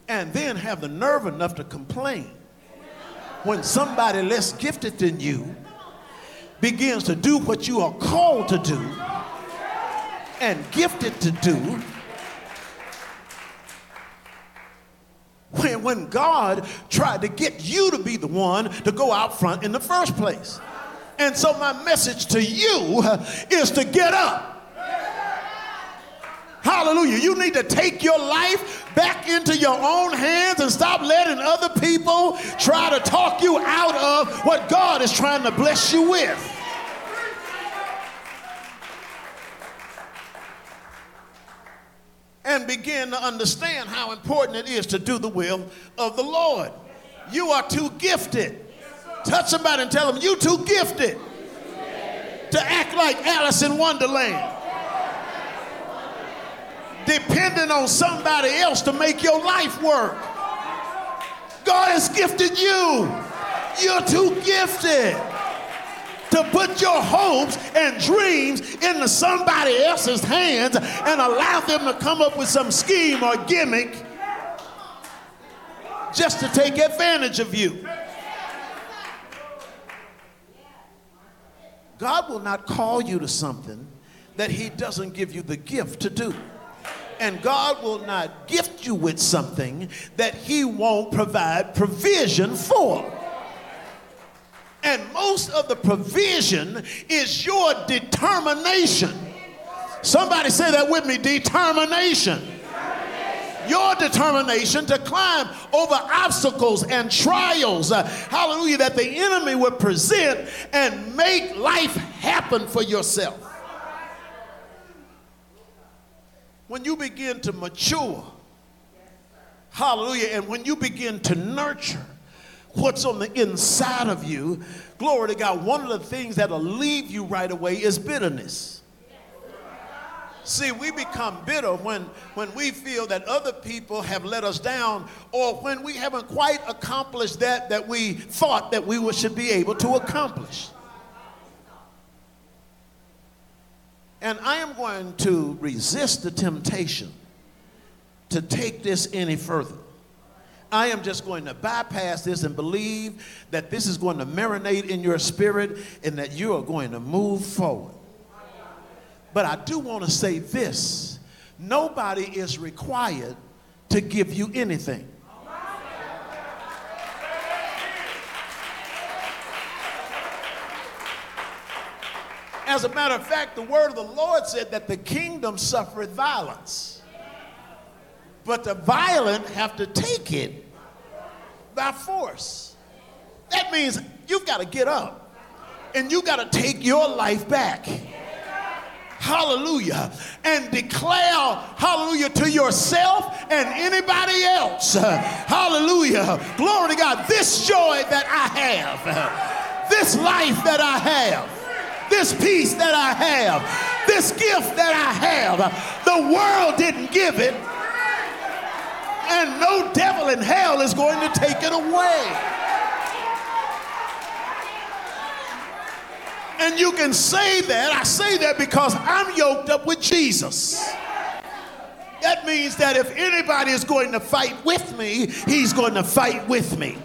and 0.08 0.30
then 0.34 0.56
have 0.56 0.82
the 0.82 0.88
nerve 0.88 1.24
enough 1.24 1.54
to 1.54 1.64
complain 1.64 2.30
when 3.44 3.62
somebody 3.62 4.20
less 4.20 4.52
gifted 4.52 4.98
than 4.98 5.18
you 5.20 5.56
begins 6.60 7.04
to 7.04 7.16
do 7.16 7.38
what 7.38 7.66
you 7.66 7.80
are 7.80 7.94
called 7.94 8.46
to 8.48 8.58
do 8.58 8.78
and 10.42 10.70
gifted 10.70 11.18
to 11.22 11.30
do 11.30 11.82
when, 15.58 15.82
when 15.82 16.06
God 16.08 16.66
tried 16.88 17.22
to 17.22 17.28
get 17.28 17.64
you 17.64 17.90
to 17.90 17.98
be 17.98 18.16
the 18.16 18.26
one 18.26 18.70
to 18.82 18.92
go 18.92 19.12
out 19.12 19.38
front 19.38 19.62
in 19.62 19.72
the 19.72 19.80
first 19.80 20.16
place. 20.16 20.60
And 21.18 21.36
so, 21.36 21.56
my 21.58 21.84
message 21.84 22.26
to 22.26 22.42
you 22.42 23.02
is 23.50 23.70
to 23.72 23.84
get 23.84 24.14
up. 24.14 24.54
Hallelujah. 26.62 27.18
You 27.18 27.38
need 27.38 27.54
to 27.54 27.62
take 27.62 28.02
your 28.02 28.18
life 28.18 28.84
back 28.94 29.28
into 29.28 29.54
your 29.56 29.76
own 29.78 30.14
hands 30.14 30.60
and 30.60 30.70
stop 30.72 31.02
letting 31.02 31.38
other 31.38 31.68
people 31.78 32.38
try 32.58 32.88
to 32.88 33.00
talk 33.00 33.42
you 33.42 33.58
out 33.58 33.94
of 33.94 34.40
what 34.46 34.68
God 34.70 35.02
is 35.02 35.12
trying 35.12 35.42
to 35.42 35.50
bless 35.50 35.92
you 35.92 36.10
with. 36.10 36.63
And 42.44 42.66
begin 42.66 43.10
to 43.10 43.22
understand 43.22 43.88
how 43.88 44.12
important 44.12 44.56
it 44.56 44.68
is 44.68 44.86
to 44.86 44.98
do 44.98 45.18
the 45.18 45.28
will 45.28 45.68
of 45.98 46.16
the 46.16 46.22
Lord. 46.22 46.70
You 47.32 47.50
are 47.50 47.66
too 47.66 47.90
gifted. 47.98 48.60
Touch 49.24 49.48
somebody 49.48 49.82
and 49.82 49.90
tell 49.90 50.12
them, 50.12 50.22
you 50.22 50.36
too 50.36 50.64
gifted 50.66 51.18
to 52.50 52.60
act 52.60 52.94
like 52.94 53.16
Alice 53.26 53.62
in 53.62 53.78
Wonderland. 53.78 54.52
Depending 57.06 57.70
on 57.70 57.88
somebody 57.88 58.50
else 58.50 58.82
to 58.82 58.92
make 58.92 59.22
your 59.22 59.42
life 59.44 59.82
work. 59.82 60.16
God 61.64 61.90
has 61.90 62.08
gifted 62.10 62.58
you. 62.58 63.10
You're 63.82 64.02
too 64.02 64.40
gifted 64.44 65.16
to 66.34 66.42
put 66.50 66.80
your 66.80 67.00
hopes 67.00 67.56
and 67.76 68.02
dreams 68.02 68.60
into 68.76 69.06
somebody 69.06 69.76
else's 69.84 70.22
hands 70.24 70.74
and 70.74 71.20
allow 71.20 71.60
them 71.60 71.84
to 71.84 71.94
come 72.00 72.20
up 72.20 72.36
with 72.36 72.48
some 72.48 72.72
scheme 72.72 73.22
or 73.22 73.36
gimmick 73.44 74.04
just 76.12 76.40
to 76.40 76.48
take 76.48 76.78
advantage 76.78 77.38
of 77.38 77.54
you. 77.54 77.86
God 81.98 82.28
will 82.28 82.40
not 82.40 82.66
call 82.66 83.00
you 83.00 83.20
to 83.20 83.28
something 83.28 83.86
that 84.34 84.50
He 84.50 84.70
doesn't 84.70 85.14
give 85.14 85.32
you 85.32 85.42
the 85.42 85.56
gift 85.56 86.00
to 86.00 86.10
do. 86.10 86.34
And 87.20 87.40
God 87.42 87.80
will 87.84 88.00
not 88.00 88.48
gift 88.48 88.84
you 88.84 88.96
with 88.96 89.20
something 89.20 89.88
that 90.16 90.34
He 90.34 90.64
won't 90.64 91.12
provide 91.12 91.76
provision 91.76 92.56
for. 92.56 93.13
And 94.84 95.12
most 95.12 95.50
of 95.50 95.66
the 95.66 95.76
provision 95.76 96.84
is 97.08 97.44
your 97.44 97.72
determination. 97.86 99.10
Somebody 100.02 100.50
say 100.50 100.70
that 100.70 100.88
with 100.88 101.06
me 101.06 101.18
determination 101.18 102.54
your 103.68 103.94
determination 103.94 104.86
to 104.86 104.98
climb 104.98 105.48
over 105.72 105.94
obstacles 105.94 106.84
and 106.84 107.10
trials, 107.10 107.92
uh, 107.92 108.04
hallelujah, 108.04 108.78
that 108.78 108.96
the 108.96 109.06
enemy 109.06 109.54
would 109.54 109.78
present 109.78 110.48
and 110.72 111.16
make 111.16 111.56
life 111.56 111.94
happen 111.94 112.66
for 112.66 112.82
yourself. 112.82 113.40
When 116.66 116.84
you 116.84 116.96
begin 116.96 117.40
to 117.42 117.52
mature, 117.52 118.24
hallelujah, 119.70 120.28
and 120.32 120.48
when 120.48 120.64
you 120.64 120.76
begin 120.76 121.20
to 121.20 121.34
nurture 121.34 122.04
what's 122.74 123.04
on 123.04 123.18
the 123.18 123.32
inside 123.40 124.08
of 124.08 124.24
you, 124.24 124.60
glory 124.98 125.28
to 125.28 125.34
God, 125.34 125.64
one 125.64 125.82
of 125.82 125.88
the 125.88 125.98
things 125.98 126.36
that'll 126.36 126.58
leave 126.58 127.10
you 127.10 127.24
right 127.24 127.50
away 127.50 127.74
is 127.76 127.98
bitterness. 127.98 128.82
See, 130.44 130.72
we 130.72 130.90
become 130.90 131.38
bitter 131.46 131.72
when, 131.72 132.02
when 132.34 132.54
we 132.54 132.70
feel 132.70 133.06
that 133.06 133.24
other 133.24 133.52
people 133.52 134.02
have 134.02 134.26
let 134.26 134.44
us 134.44 134.58
down 134.58 135.08
or 135.32 135.54
when 135.54 135.82
we 135.82 135.94
haven't 135.94 136.28
quite 136.28 136.60
accomplished 136.68 137.40
that 137.40 137.70
that 137.70 137.88
we 137.88 138.12
thought 138.12 138.70
that 138.72 138.86
we 138.86 139.10
should 139.14 139.34
be 139.34 139.50
able 139.50 139.74
to 139.76 139.94
accomplish. 139.94 140.68
And 144.20 144.38
I 144.40 144.56
am 144.56 144.74
going 144.74 145.14
to 145.18 145.56
resist 145.60 146.22
the 146.22 146.30
temptation 146.30 147.10
to 148.28 148.42
take 148.42 148.82
this 148.82 149.08
any 149.14 149.36
further. 149.36 149.76
I 150.74 150.88
am 150.88 151.04
just 151.04 151.24
going 151.24 151.44
to 151.44 151.54
bypass 151.54 152.24
this 152.24 152.42
and 152.42 152.56
believe 152.56 153.24
that 153.52 153.70
this 153.70 153.86
is 153.86 153.96
going 153.96 154.18
to 154.18 154.26
marinate 154.26 154.88
in 154.88 155.04
your 155.04 155.20
spirit 155.20 155.78
and 156.02 156.18
that 156.18 156.32
you 156.32 156.52
are 156.56 156.62
going 156.62 156.90
to 156.90 156.98
move 156.98 157.46
forward. 157.46 157.94
But 159.32 159.44
I 159.44 159.54
do 159.54 159.78
want 159.78 160.04
to 160.04 160.10
say 160.10 160.40
this 160.40 161.20
nobody 161.60 162.24
is 162.24 162.58
required 162.58 163.36
to 163.90 164.00
give 164.00 164.34
you 164.34 164.50
anything. 164.52 165.06
As 172.66 172.82
a 172.82 172.88
matter 172.88 173.14
of 173.14 173.24
fact, 173.24 173.54
the 173.54 173.62
word 173.62 173.90
of 173.90 173.94
the 173.94 174.02
Lord 174.02 174.44
said 174.48 174.72
that 174.72 174.88
the 174.88 174.96
kingdom 174.96 175.56
suffereth 175.56 176.10
violence. 176.10 176.93
But 178.44 178.64
the 178.64 178.74
violent 178.74 179.46
have 179.50 179.76
to 179.76 179.86
take 179.86 180.32
it 180.32 180.64
by 181.74 181.92
force. 181.92 182.76
That 183.50 183.72
means 183.72 184.00
you've 184.28 184.46
got 184.46 184.60
to 184.60 184.66
get 184.66 184.88
up 184.88 185.36
and 185.94 186.10
you've 186.10 186.24
got 186.24 186.52
to 186.52 186.58
take 186.58 186.84
your 186.84 187.08
life 187.08 187.48
back. 187.48 187.86
Hallelujah, 189.18 190.12
and 190.44 190.70
declare, 190.70 191.54
hallelujah, 191.76 192.28
to 192.28 192.50
yourself 192.50 193.24
and 193.50 193.66
anybody 193.68 194.42
else, 194.44 194.92
hallelujah, 194.92 196.38
glory 196.58 196.90
to 196.90 196.96
God, 196.96 197.26
this 197.26 197.66
joy 197.66 198.02
that 198.10 198.26
I 198.28 198.48
have, 198.60 199.88
this 199.88 200.14
life 200.18 200.62
that 200.64 200.80
I 200.80 200.98
have, 200.98 202.10
this 202.10 202.34
peace 202.34 202.74
that 202.74 202.94
I 202.94 203.14
have, 203.14 204.06
this 204.06 204.30
gift 204.32 204.76
that 204.76 204.92
I 204.92 205.12
have, 205.24 206.04
the 206.04 206.34
world 206.34 206.76
didn't 206.76 207.10
give 207.10 207.38
it, 207.38 207.54
and 209.28 209.60
no 209.60 209.90
devil 209.92 210.28
in 210.28 210.40
hell 210.40 210.80
is 210.80 210.94
going 210.94 211.20
to 211.20 211.40
take 211.40 211.62
it 211.62 211.72
away. 211.72 212.50
And 216.60 216.78
you 216.78 216.92
can 216.92 217.12
say 217.12 217.60
that. 217.62 217.92
I 217.92 218.04
say 218.04 218.38
that 218.38 218.56
because 218.58 218.94
I'm 218.96 219.36
yoked 219.36 219.70
up 219.70 219.86
with 219.86 220.00
Jesus. 220.00 220.92
That 222.22 222.46
means 222.46 222.76
that 222.76 222.96
if 222.96 223.14
anybody 223.16 223.72
is 223.72 223.84
going 223.84 224.12
to 224.12 224.20
fight 224.20 224.64
with 224.64 224.96
me, 224.96 225.26
he's 225.46 225.74
going 225.74 225.94
to 225.94 226.02
fight 226.02 226.48
with 226.48 226.78
me 226.78 226.96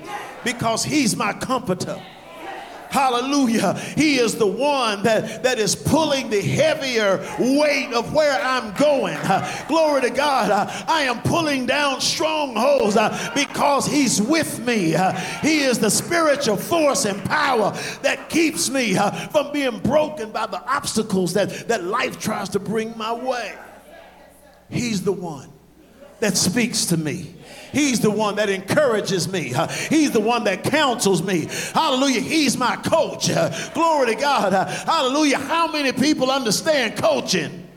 because 0.46 0.84
he's 0.84 1.16
my 1.16 1.34
comforter. 1.34 2.02
Hallelujah. 2.90 3.74
He 3.96 4.18
is 4.18 4.36
the 4.36 4.48
one 4.48 5.04
that, 5.04 5.44
that 5.44 5.60
is 5.60 5.76
pulling 5.76 6.30
the 6.30 6.42
heavier 6.42 7.18
weight 7.40 7.94
of 7.94 8.14
where 8.14 8.40
I'm 8.42 8.74
going. 8.74 9.16
Uh, 9.16 9.66
glory 9.68 10.02
to 10.02 10.10
God. 10.10 10.50
Uh, 10.50 10.86
I 10.88 11.04
am 11.04 11.22
pulling 11.22 11.68
down 11.68 12.02
strongholds 12.02 12.98
uh, 12.98 13.32
because 13.36 13.86
He's 13.86 14.20
with 14.22 14.60
me. 14.66 14.96
He 15.42 15.60
is 15.60 15.78
the 15.78 15.92
spiritual 15.92 16.58
force 16.58 17.06
and 17.06 17.24
power 17.26 17.78
that 18.02 18.30
keeps 18.30 18.70
me 18.70 18.96
from 19.32 19.52
being 19.52 19.80
broken 19.80 20.32
by 20.32 20.48
the 20.48 20.62
obstacles 20.68 21.34
that, 21.34 21.68
that 21.68 21.84
life 21.84 22.20
tries 22.20 22.50
to 22.50 22.60
bring 22.60 22.98
my 22.98 23.14
way. 23.14 23.56
He's 24.70 25.04
the 25.04 25.12
one 25.12 25.50
that 26.20 26.38
speaks 26.38 26.86
to 26.88 26.98
me. 26.98 27.36
He's 27.72 28.00
the 28.00 28.12
one 28.12 28.36
that 28.36 28.50
encourages 28.50 29.32
me. 29.32 29.54
He's 29.90 30.12
the 30.12 30.20
one 30.20 30.44
that 30.46 30.64
counsels 30.64 31.24
me. 31.24 31.48
Hallelujah. 31.74 32.22
He's 32.22 32.58
my 32.58 32.76
coach. 32.78 33.30
Glory 33.74 34.14
to 34.14 34.16
God. 34.16 34.54
Hallelujah. 34.54 35.38
How 35.38 35.72
many 35.72 35.92
people 35.92 36.32
understand 36.32 36.98
coaching? 36.98 37.68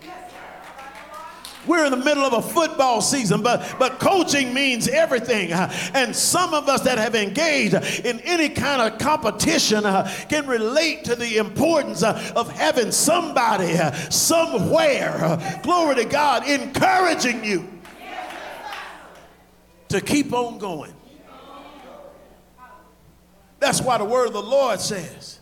We're 1.65 1.85
in 1.85 1.93
the 1.93 1.97
middle 1.97 2.25
of 2.25 2.33
a 2.33 2.43
football 2.43 3.01
season, 3.01 3.41
but, 3.43 3.77
but 3.79 4.01
coaching 4.01 4.53
means 4.53 4.89
everything. 4.89 5.53
And 5.53 6.15
some 6.15 6.55
of 6.55 6.69
us 6.69 6.81
that 6.83 6.99
have 6.99 7.15
engaged 7.15 7.75
in 8.05 8.19
any 8.21 8.49
kind 8.49 8.83
of 8.83 8.99
competition 8.99 9.85
can 10.29 10.47
relate 10.49 11.05
to 11.05 11.15
the 11.15 11.37
importance 11.37 12.03
of 12.03 12.51
having 12.53 12.91
somebody 12.91 13.77
somewhere, 14.11 15.61
glory 15.63 15.95
to 15.97 16.05
God, 16.05 16.49
encouraging 16.49 17.45
you 17.45 17.72
to 19.93 20.01
keep 20.01 20.33
on 20.33 20.59
going. 20.59 20.93
That's 23.61 23.81
why 23.81 23.99
the 23.99 24.05
word 24.05 24.27
of 24.27 24.33
the 24.33 24.43
Lord 24.43 24.81
says, 24.81 25.39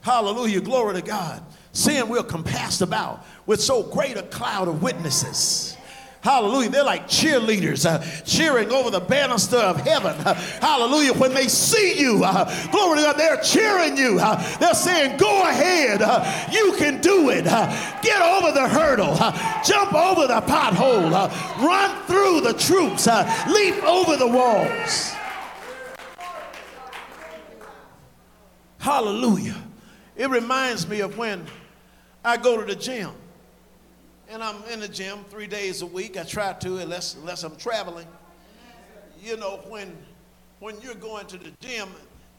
Hallelujah, 0.00 0.60
glory 0.60 0.94
to 0.94 1.02
God. 1.02 1.44
Sin 1.72 2.08
will 2.08 2.22
compassed 2.22 2.80
about 2.80 3.26
with 3.46 3.60
so 3.60 3.82
great 3.82 4.16
a 4.16 4.22
cloud 4.22 4.68
of 4.68 4.82
witnesses. 4.82 5.76
Hallelujah. 6.20 6.70
They're 6.70 6.84
like 6.84 7.06
cheerleaders 7.06 7.86
uh, 7.86 8.04
cheering 8.24 8.72
over 8.72 8.90
the 8.90 9.00
banister 9.00 9.56
of 9.56 9.80
heaven. 9.80 10.16
Uh, 10.26 10.34
hallelujah. 10.34 11.14
When 11.14 11.32
they 11.32 11.46
see 11.46 11.98
you, 12.00 12.24
uh, 12.24 12.44
glory 12.70 12.98
to 12.98 13.04
God, 13.04 13.16
they're 13.16 13.40
cheering 13.40 13.96
you. 13.96 14.18
Uh, 14.20 14.58
they're 14.58 14.74
saying, 14.74 15.16
Go 15.16 15.48
ahead. 15.48 16.02
Uh, 16.02 16.48
you 16.50 16.74
can 16.76 17.00
do 17.00 17.30
it. 17.30 17.46
Uh, 17.46 17.68
get 18.02 18.20
over 18.20 18.52
the 18.52 18.68
hurdle. 18.68 19.14
jump 19.64 19.94
over 19.94 20.26
the 20.26 20.40
pothole. 20.40 21.10
run 21.64 22.06
through 22.06 22.40
the 22.40 22.54
troops. 22.54 23.06
leap 23.46 23.82
over 23.84 24.16
the 24.16 24.26
walls. 24.26 25.14
Hallelujah. 28.78 29.56
It 30.16 30.30
reminds 30.30 30.88
me 30.88 31.00
of 31.00 31.16
when 31.16 31.46
I 32.24 32.36
go 32.36 32.60
to 32.60 32.66
the 32.66 32.74
gym 32.74 33.12
and 34.28 34.42
I'm 34.42 34.62
in 34.64 34.80
the 34.80 34.88
gym 34.88 35.24
three 35.30 35.46
days 35.46 35.82
a 35.82 35.86
week. 35.86 36.16
I 36.16 36.22
try 36.22 36.52
to, 36.52 36.78
unless, 36.78 37.14
unless 37.14 37.44
I'm 37.44 37.56
traveling. 37.56 38.06
You 39.22 39.36
know, 39.36 39.60
when, 39.68 39.96
when 40.60 40.80
you're 40.80 40.94
going 40.94 41.26
to 41.28 41.38
the 41.38 41.50
gym, 41.60 41.88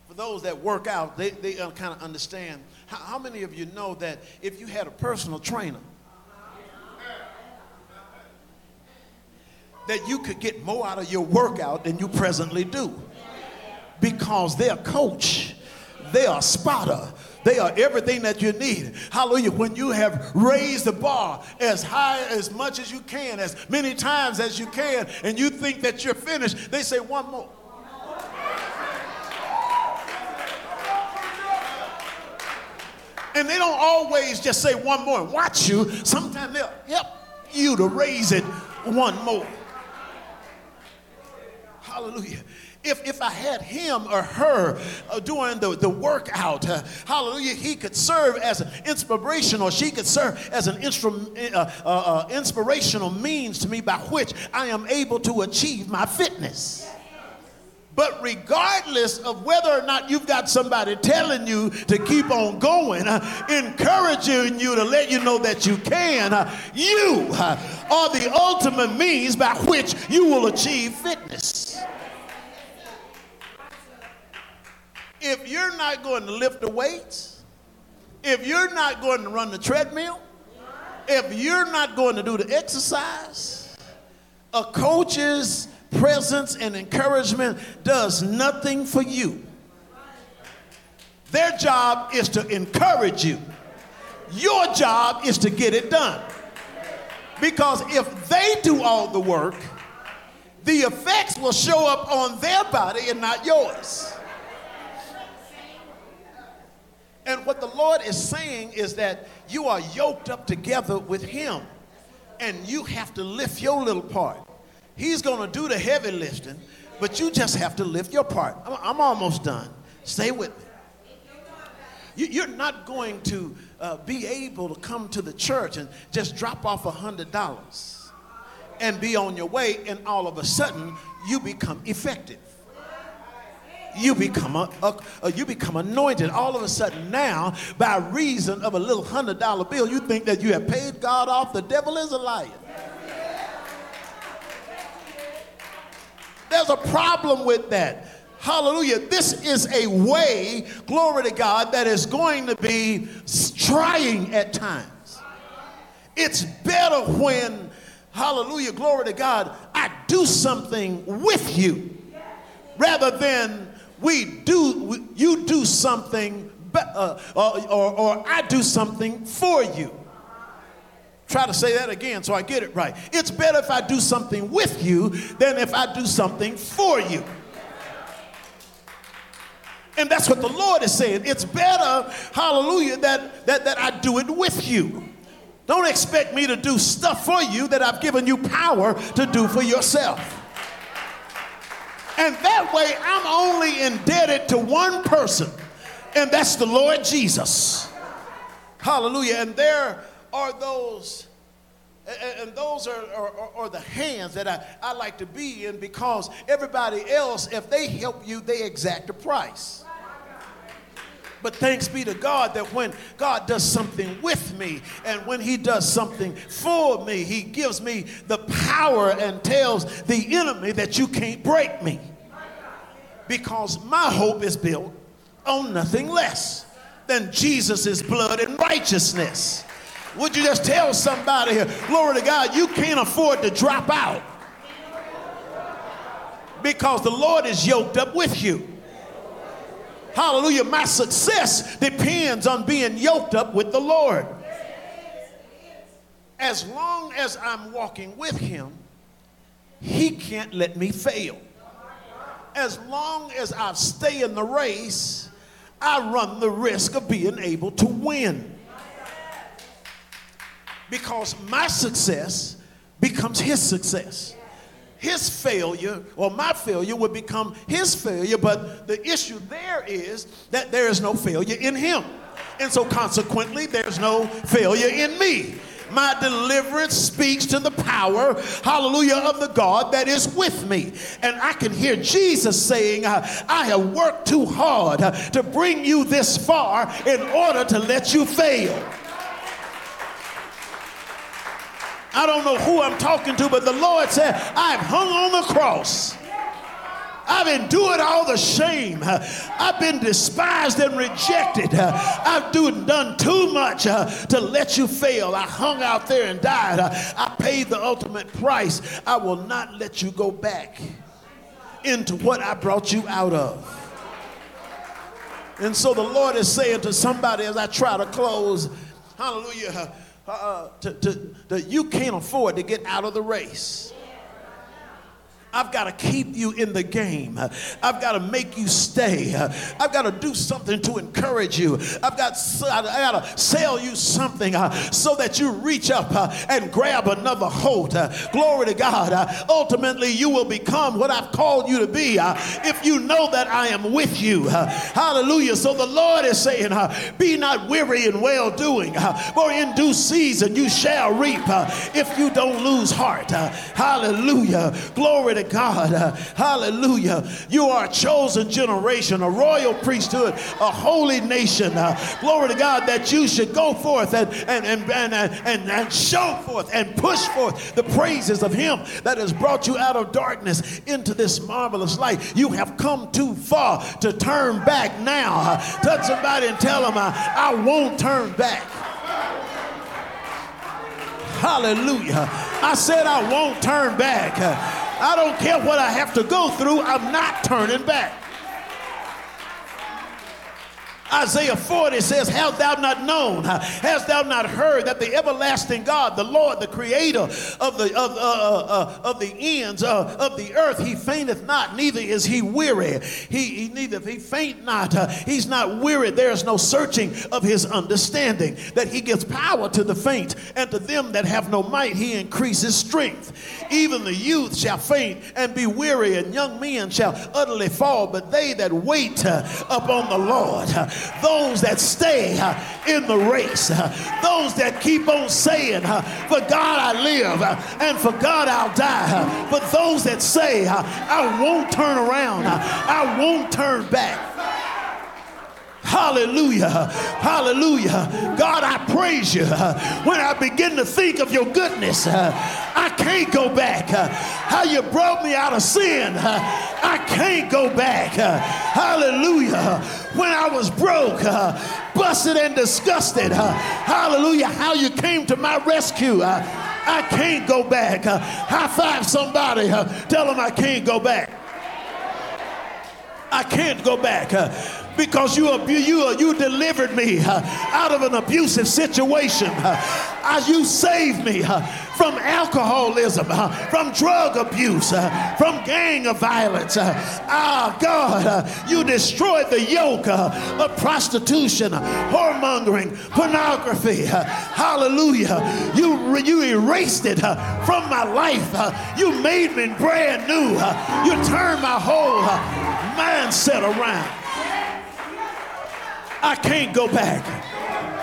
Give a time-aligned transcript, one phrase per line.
[0.07, 2.61] for those that work out, they, they uh, kind of understand.
[2.87, 5.79] How, how many of you know that if you had a personal trainer,
[9.87, 12.93] that you could get more out of your workout than you presently do?
[13.99, 15.55] Because they're coach,
[16.11, 17.11] they're a spotter,
[17.43, 18.93] they are everything that you need.
[19.11, 19.51] Hallelujah.
[19.51, 23.95] When you have raised the bar as high as much as you can, as many
[23.95, 27.49] times as you can, and you think that you're finished, they say one more.
[33.35, 35.89] And they don't always just say one more and watch you.
[36.03, 37.07] Sometimes they'll help
[37.53, 38.43] you to raise it
[38.83, 39.47] one more.
[41.81, 42.39] Hallelujah.
[42.81, 44.79] If, if I had him or her
[45.11, 49.91] uh, doing the, the workout, uh, hallelujah, he could serve as an inspiration or she
[49.91, 54.67] could serve as an instru- uh, uh, uh, inspirational means to me by which I
[54.67, 56.89] am able to achieve my fitness.
[57.95, 63.05] But regardless of whether or not you've got somebody telling you to keep on going,
[63.07, 67.59] uh, encouraging you to let you know that you can, uh, you uh,
[67.91, 71.77] are the ultimate means by which you will achieve fitness.
[75.21, 77.43] If you're not going to lift the weights,
[78.23, 80.19] if you're not going to run the treadmill,
[81.07, 83.77] if you're not going to do the exercise,
[84.53, 89.43] a coach's presence and encouragement does nothing for you.
[91.31, 93.39] Their job is to encourage you.
[94.31, 96.21] Your job is to get it done.
[97.41, 99.55] Because if they do all the work,
[100.65, 104.13] the effects will show up on their body and not yours.
[107.29, 111.61] And what the Lord is saying is that you are yoked up together with Him,
[112.39, 114.39] and you have to lift your little part.
[114.95, 116.59] He's going to do the heavy lifting,
[116.99, 118.57] but you just have to lift your part.
[118.65, 119.69] I'm, I'm almost done.
[120.05, 120.65] Stay with me.
[122.15, 126.35] You, are not going to uh, be able to come to the church and just
[126.35, 128.09] drop off a hundred dollars
[128.79, 130.95] and be on your way, and all of a sudden
[131.27, 132.48] you become effective
[133.99, 138.61] you become a, a, a, you become anointed all of a sudden now by reason
[138.63, 139.87] of a little hundred dollar bill.
[139.87, 141.53] You think that you have paid god off.
[141.53, 142.47] The devil is a liar.
[146.49, 148.07] There's a problem with that.
[148.39, 148.99] Hallelujah.
[148.99, 153.07] This is a way glory to god that is going to be
[153.55, 155.19] trying at times.
[156.15, 157.69] It's better when
[158.11, 161.95] hallelujah glory to god i do something with you
[162.77, 163.67] rather than
[164.01, 169.93] we do, you do something, uh, or, or, or I do something for you.
[171.27, 172.95] Try to say that again so I get it right.
[173.13, 177.23] It's better if I do something with you than if I do something for you.
[179.95, 181.23] And that's what the Lord is saying.
[181.25, 185.03] It's better, hallelujah, that, that, that I do it with you.
[185.67, 189.47] Don't expect me to do stuff for you that I've given you power to do
[189.47, 190.38] for yourself.
[192.19, 195.49] And that way, I'm only indebted to one person,
[196.15, 197.89] and that's the Lord Jesus.
[198.77, 199.35] Hallelujah.
[199.35, 200.03] And there
[200.33, 201.27] are those,
[202.41, 206.29] and those are, are, are, the hands that I, I like to be in because
[206.49, 209.85] everybody else, if they help you, they exact a price.
[211.41, 215.55] But thanks be to God that when God does something with me and when He
[215.55, 221.07] does something for me, He gives me the power and tells the enemy that you
[221.07, 221.99] can't break me
[223.29, 224.91] because my hope is built
[225.45, 226.65] on nothing less
[227.05, 229.63] than Jesus' blood and righteousness.
[230.17, 234.23] Would you just tell somebody here, glory to God, you can't afford to drop out
[236.63, 238.67] because the Lord is yoked up with you.
[240.15, 240.63] Hallelujah.
[240.63, 244.25] My success depends on being yoked up with the Lord.
[246.39, 248.73] As long as I'm walking with Him,
[249.79, 251.39] He can't let me fail
[252.55, 255.29] as long as I stay in the race,
[255.81, 258.55] I run the risk of being able to win.
[260.89, 262.57] Because my success
[262.99, 264.35] becomes his success.
[264.97, 270.71] His failure or my failure would become his failure, but the issue there is that
[270.71, 272.03] there is no failure in him.
[272.59, 275.55] And so, consequently, there's no failure in me.
[275.91, 280.93] My deliverance speaks to the power, hallelujah, of the God that is with me.
[281.21, 285.85] And I can hear Jesus saying, uh, I have worked too hard uh, to bring
[285.85, 288.75] you this far in order to let you fail.
[292.13, 295.53] I don't know who I'm talking to, but the Lord said, I've hung on the
[295.53, 296.18] cross.
[297.29, 299.01] I've endured all the shame.
[299.03, 301.75] I've been despised and rejected.
[301.75, 305.35] I've do, done too much uh, to let you fail.
[305.35, 306.79] I hung out there and died.
[306.79, 308.99] I paid the ultimate price.
[309.05, 310.81] I will not let you go back
[311.83, 313.75] into what I brought you out of.
[315.59, 318.69] And so the Lord is saying to somebody as I try to close,
[319.17, 319.93] hallelujah,
[320.27, 323.93] uh, uh to, to, that you can't afford to get out of the race.
[325.51, 327.39] I've got to keep you in the game.
[327.81, 329.33] I've got to make you stay.
[329.35, 331.75] I've got to do something to encourage you.
[331.75, 336.31] I've got, I got to sell you something uh, so that you reach up uh,
[336.49, 337.95] and grab another hold.
[337.95, 339.11] Uh, glory to God.
[339.11, 343.31] Uh, ultimately, you will become what I've called you to be uh, if you know
[343.31, 344.47] that I am with you.
[344.49, 345.55] Uh, hallelujah.
[345.55, 346.71] So the Lord is saying,
[347.17, 348.93] Be not weary in well doing,
[349.33, 351.41] for in due season you shall reap
[351.95, 353.31] if you don't lose heart.
[353.31, 354.75] hallelujah.
[354.93, 355.93] Glory to God.
[355.93, 357.27] Uh, hallelujah.
[357.49, 361.73] You are a chosen generation, a royal priesthood, a holy nation.
[361.73, 365.93] Uh, glory to God that you should go forth and, and, and, and, and, and
[365.93, 370.11] show forth and push forth the praises of Him that has brought you out of
[370.11, 372.35] darkness into this marvelous light.
[372.35, 375.35] You have come too far to turn back now.
[375.39, 378.63] Uh, touch somebody and tell them, I, I won't turn back.
[381.39, 382.27] Hallelujah.
[382.61, 384.88] I said I won't turn back.
[385.01, 388.19] I don't care what I have to go through, I'm not turning back.
[391.11, 396.15] Isaiah 40 says, Hast thou not known, hast thou not heard that the everlasting God,
[396.15, 400.37] the Lord, the creator of the, of, uh, uh, uh, of the ends uh, of
[400.37, 402.99] the earth, he fainteth not, neither is he weary.
[403.29, 406.11] He, he neither he faint not, he's not weary.
[406.11, 408.57] There is no searching of his understanding.
[408.75, 412.13] That he gives power to the faint, and to them that have no might, he
[412.13, 413.58] increases strength.
[413.71, 418.31] Even the youth shall faint and be weary, and young men shall utterly fall, but
[418.31, 420.67] they that wait uh, upon the Lord,
[421.21, 423.87] those that stay uh, in the race, uh,
[424.21, 427.41] those that keep on saying, uh, For God I live
[427.81, 429.47] and for God I'll die.
[429.49, 434.58] But those that say, I won't turn around, I won't turn back.
[435.89, 436.85] Hallelujah.
[437.19, 438.35] Hallelujah.
[438.37, 439.45] God, I praise you.
[439.45, 443.89] When I begin to think of your goodness, I can't go back.
[443.89, 448.11] How you brought me out of sin, I can't go back.
[448.11, 449.79] Hallelujah.
[450.13, 451.23] When I was broke,
[451.95, 454.45] busted and disgusted, hallelujah.
[454.45, 456.21] How you came to my rescue.
[456.21, 458.03] I can't go back.
[458.03, 459.69] High five somebody.
[460.07, 461.31] Tell them I can't go back.
[463.31, 464.29] I can't go back
[464.99, 467.41] because you, you, you delivered me uh,
[467.71, 469.47] out of an abusive situation.
[469.49, 471.61] Uh, you saved me uh,
[471.95, 476.75] from alcoholism, uh, from drug abuse, uh, from gang of violence.
[476.75, 476.93] Uh,
[477.29, 484.03] ah, God, you destroyed the yoke of prostitution, whoremongering, pornography.
[484.03, 485.71] Hallelujah.
[485.75, 488.99] You, you erased it from my life.
[488.99, 490.49] You made me brand new.
[491.05, 492.21] You turned my whole
[492.99, 494.18] mindset around.
[496.21, 497.25] I can't go back.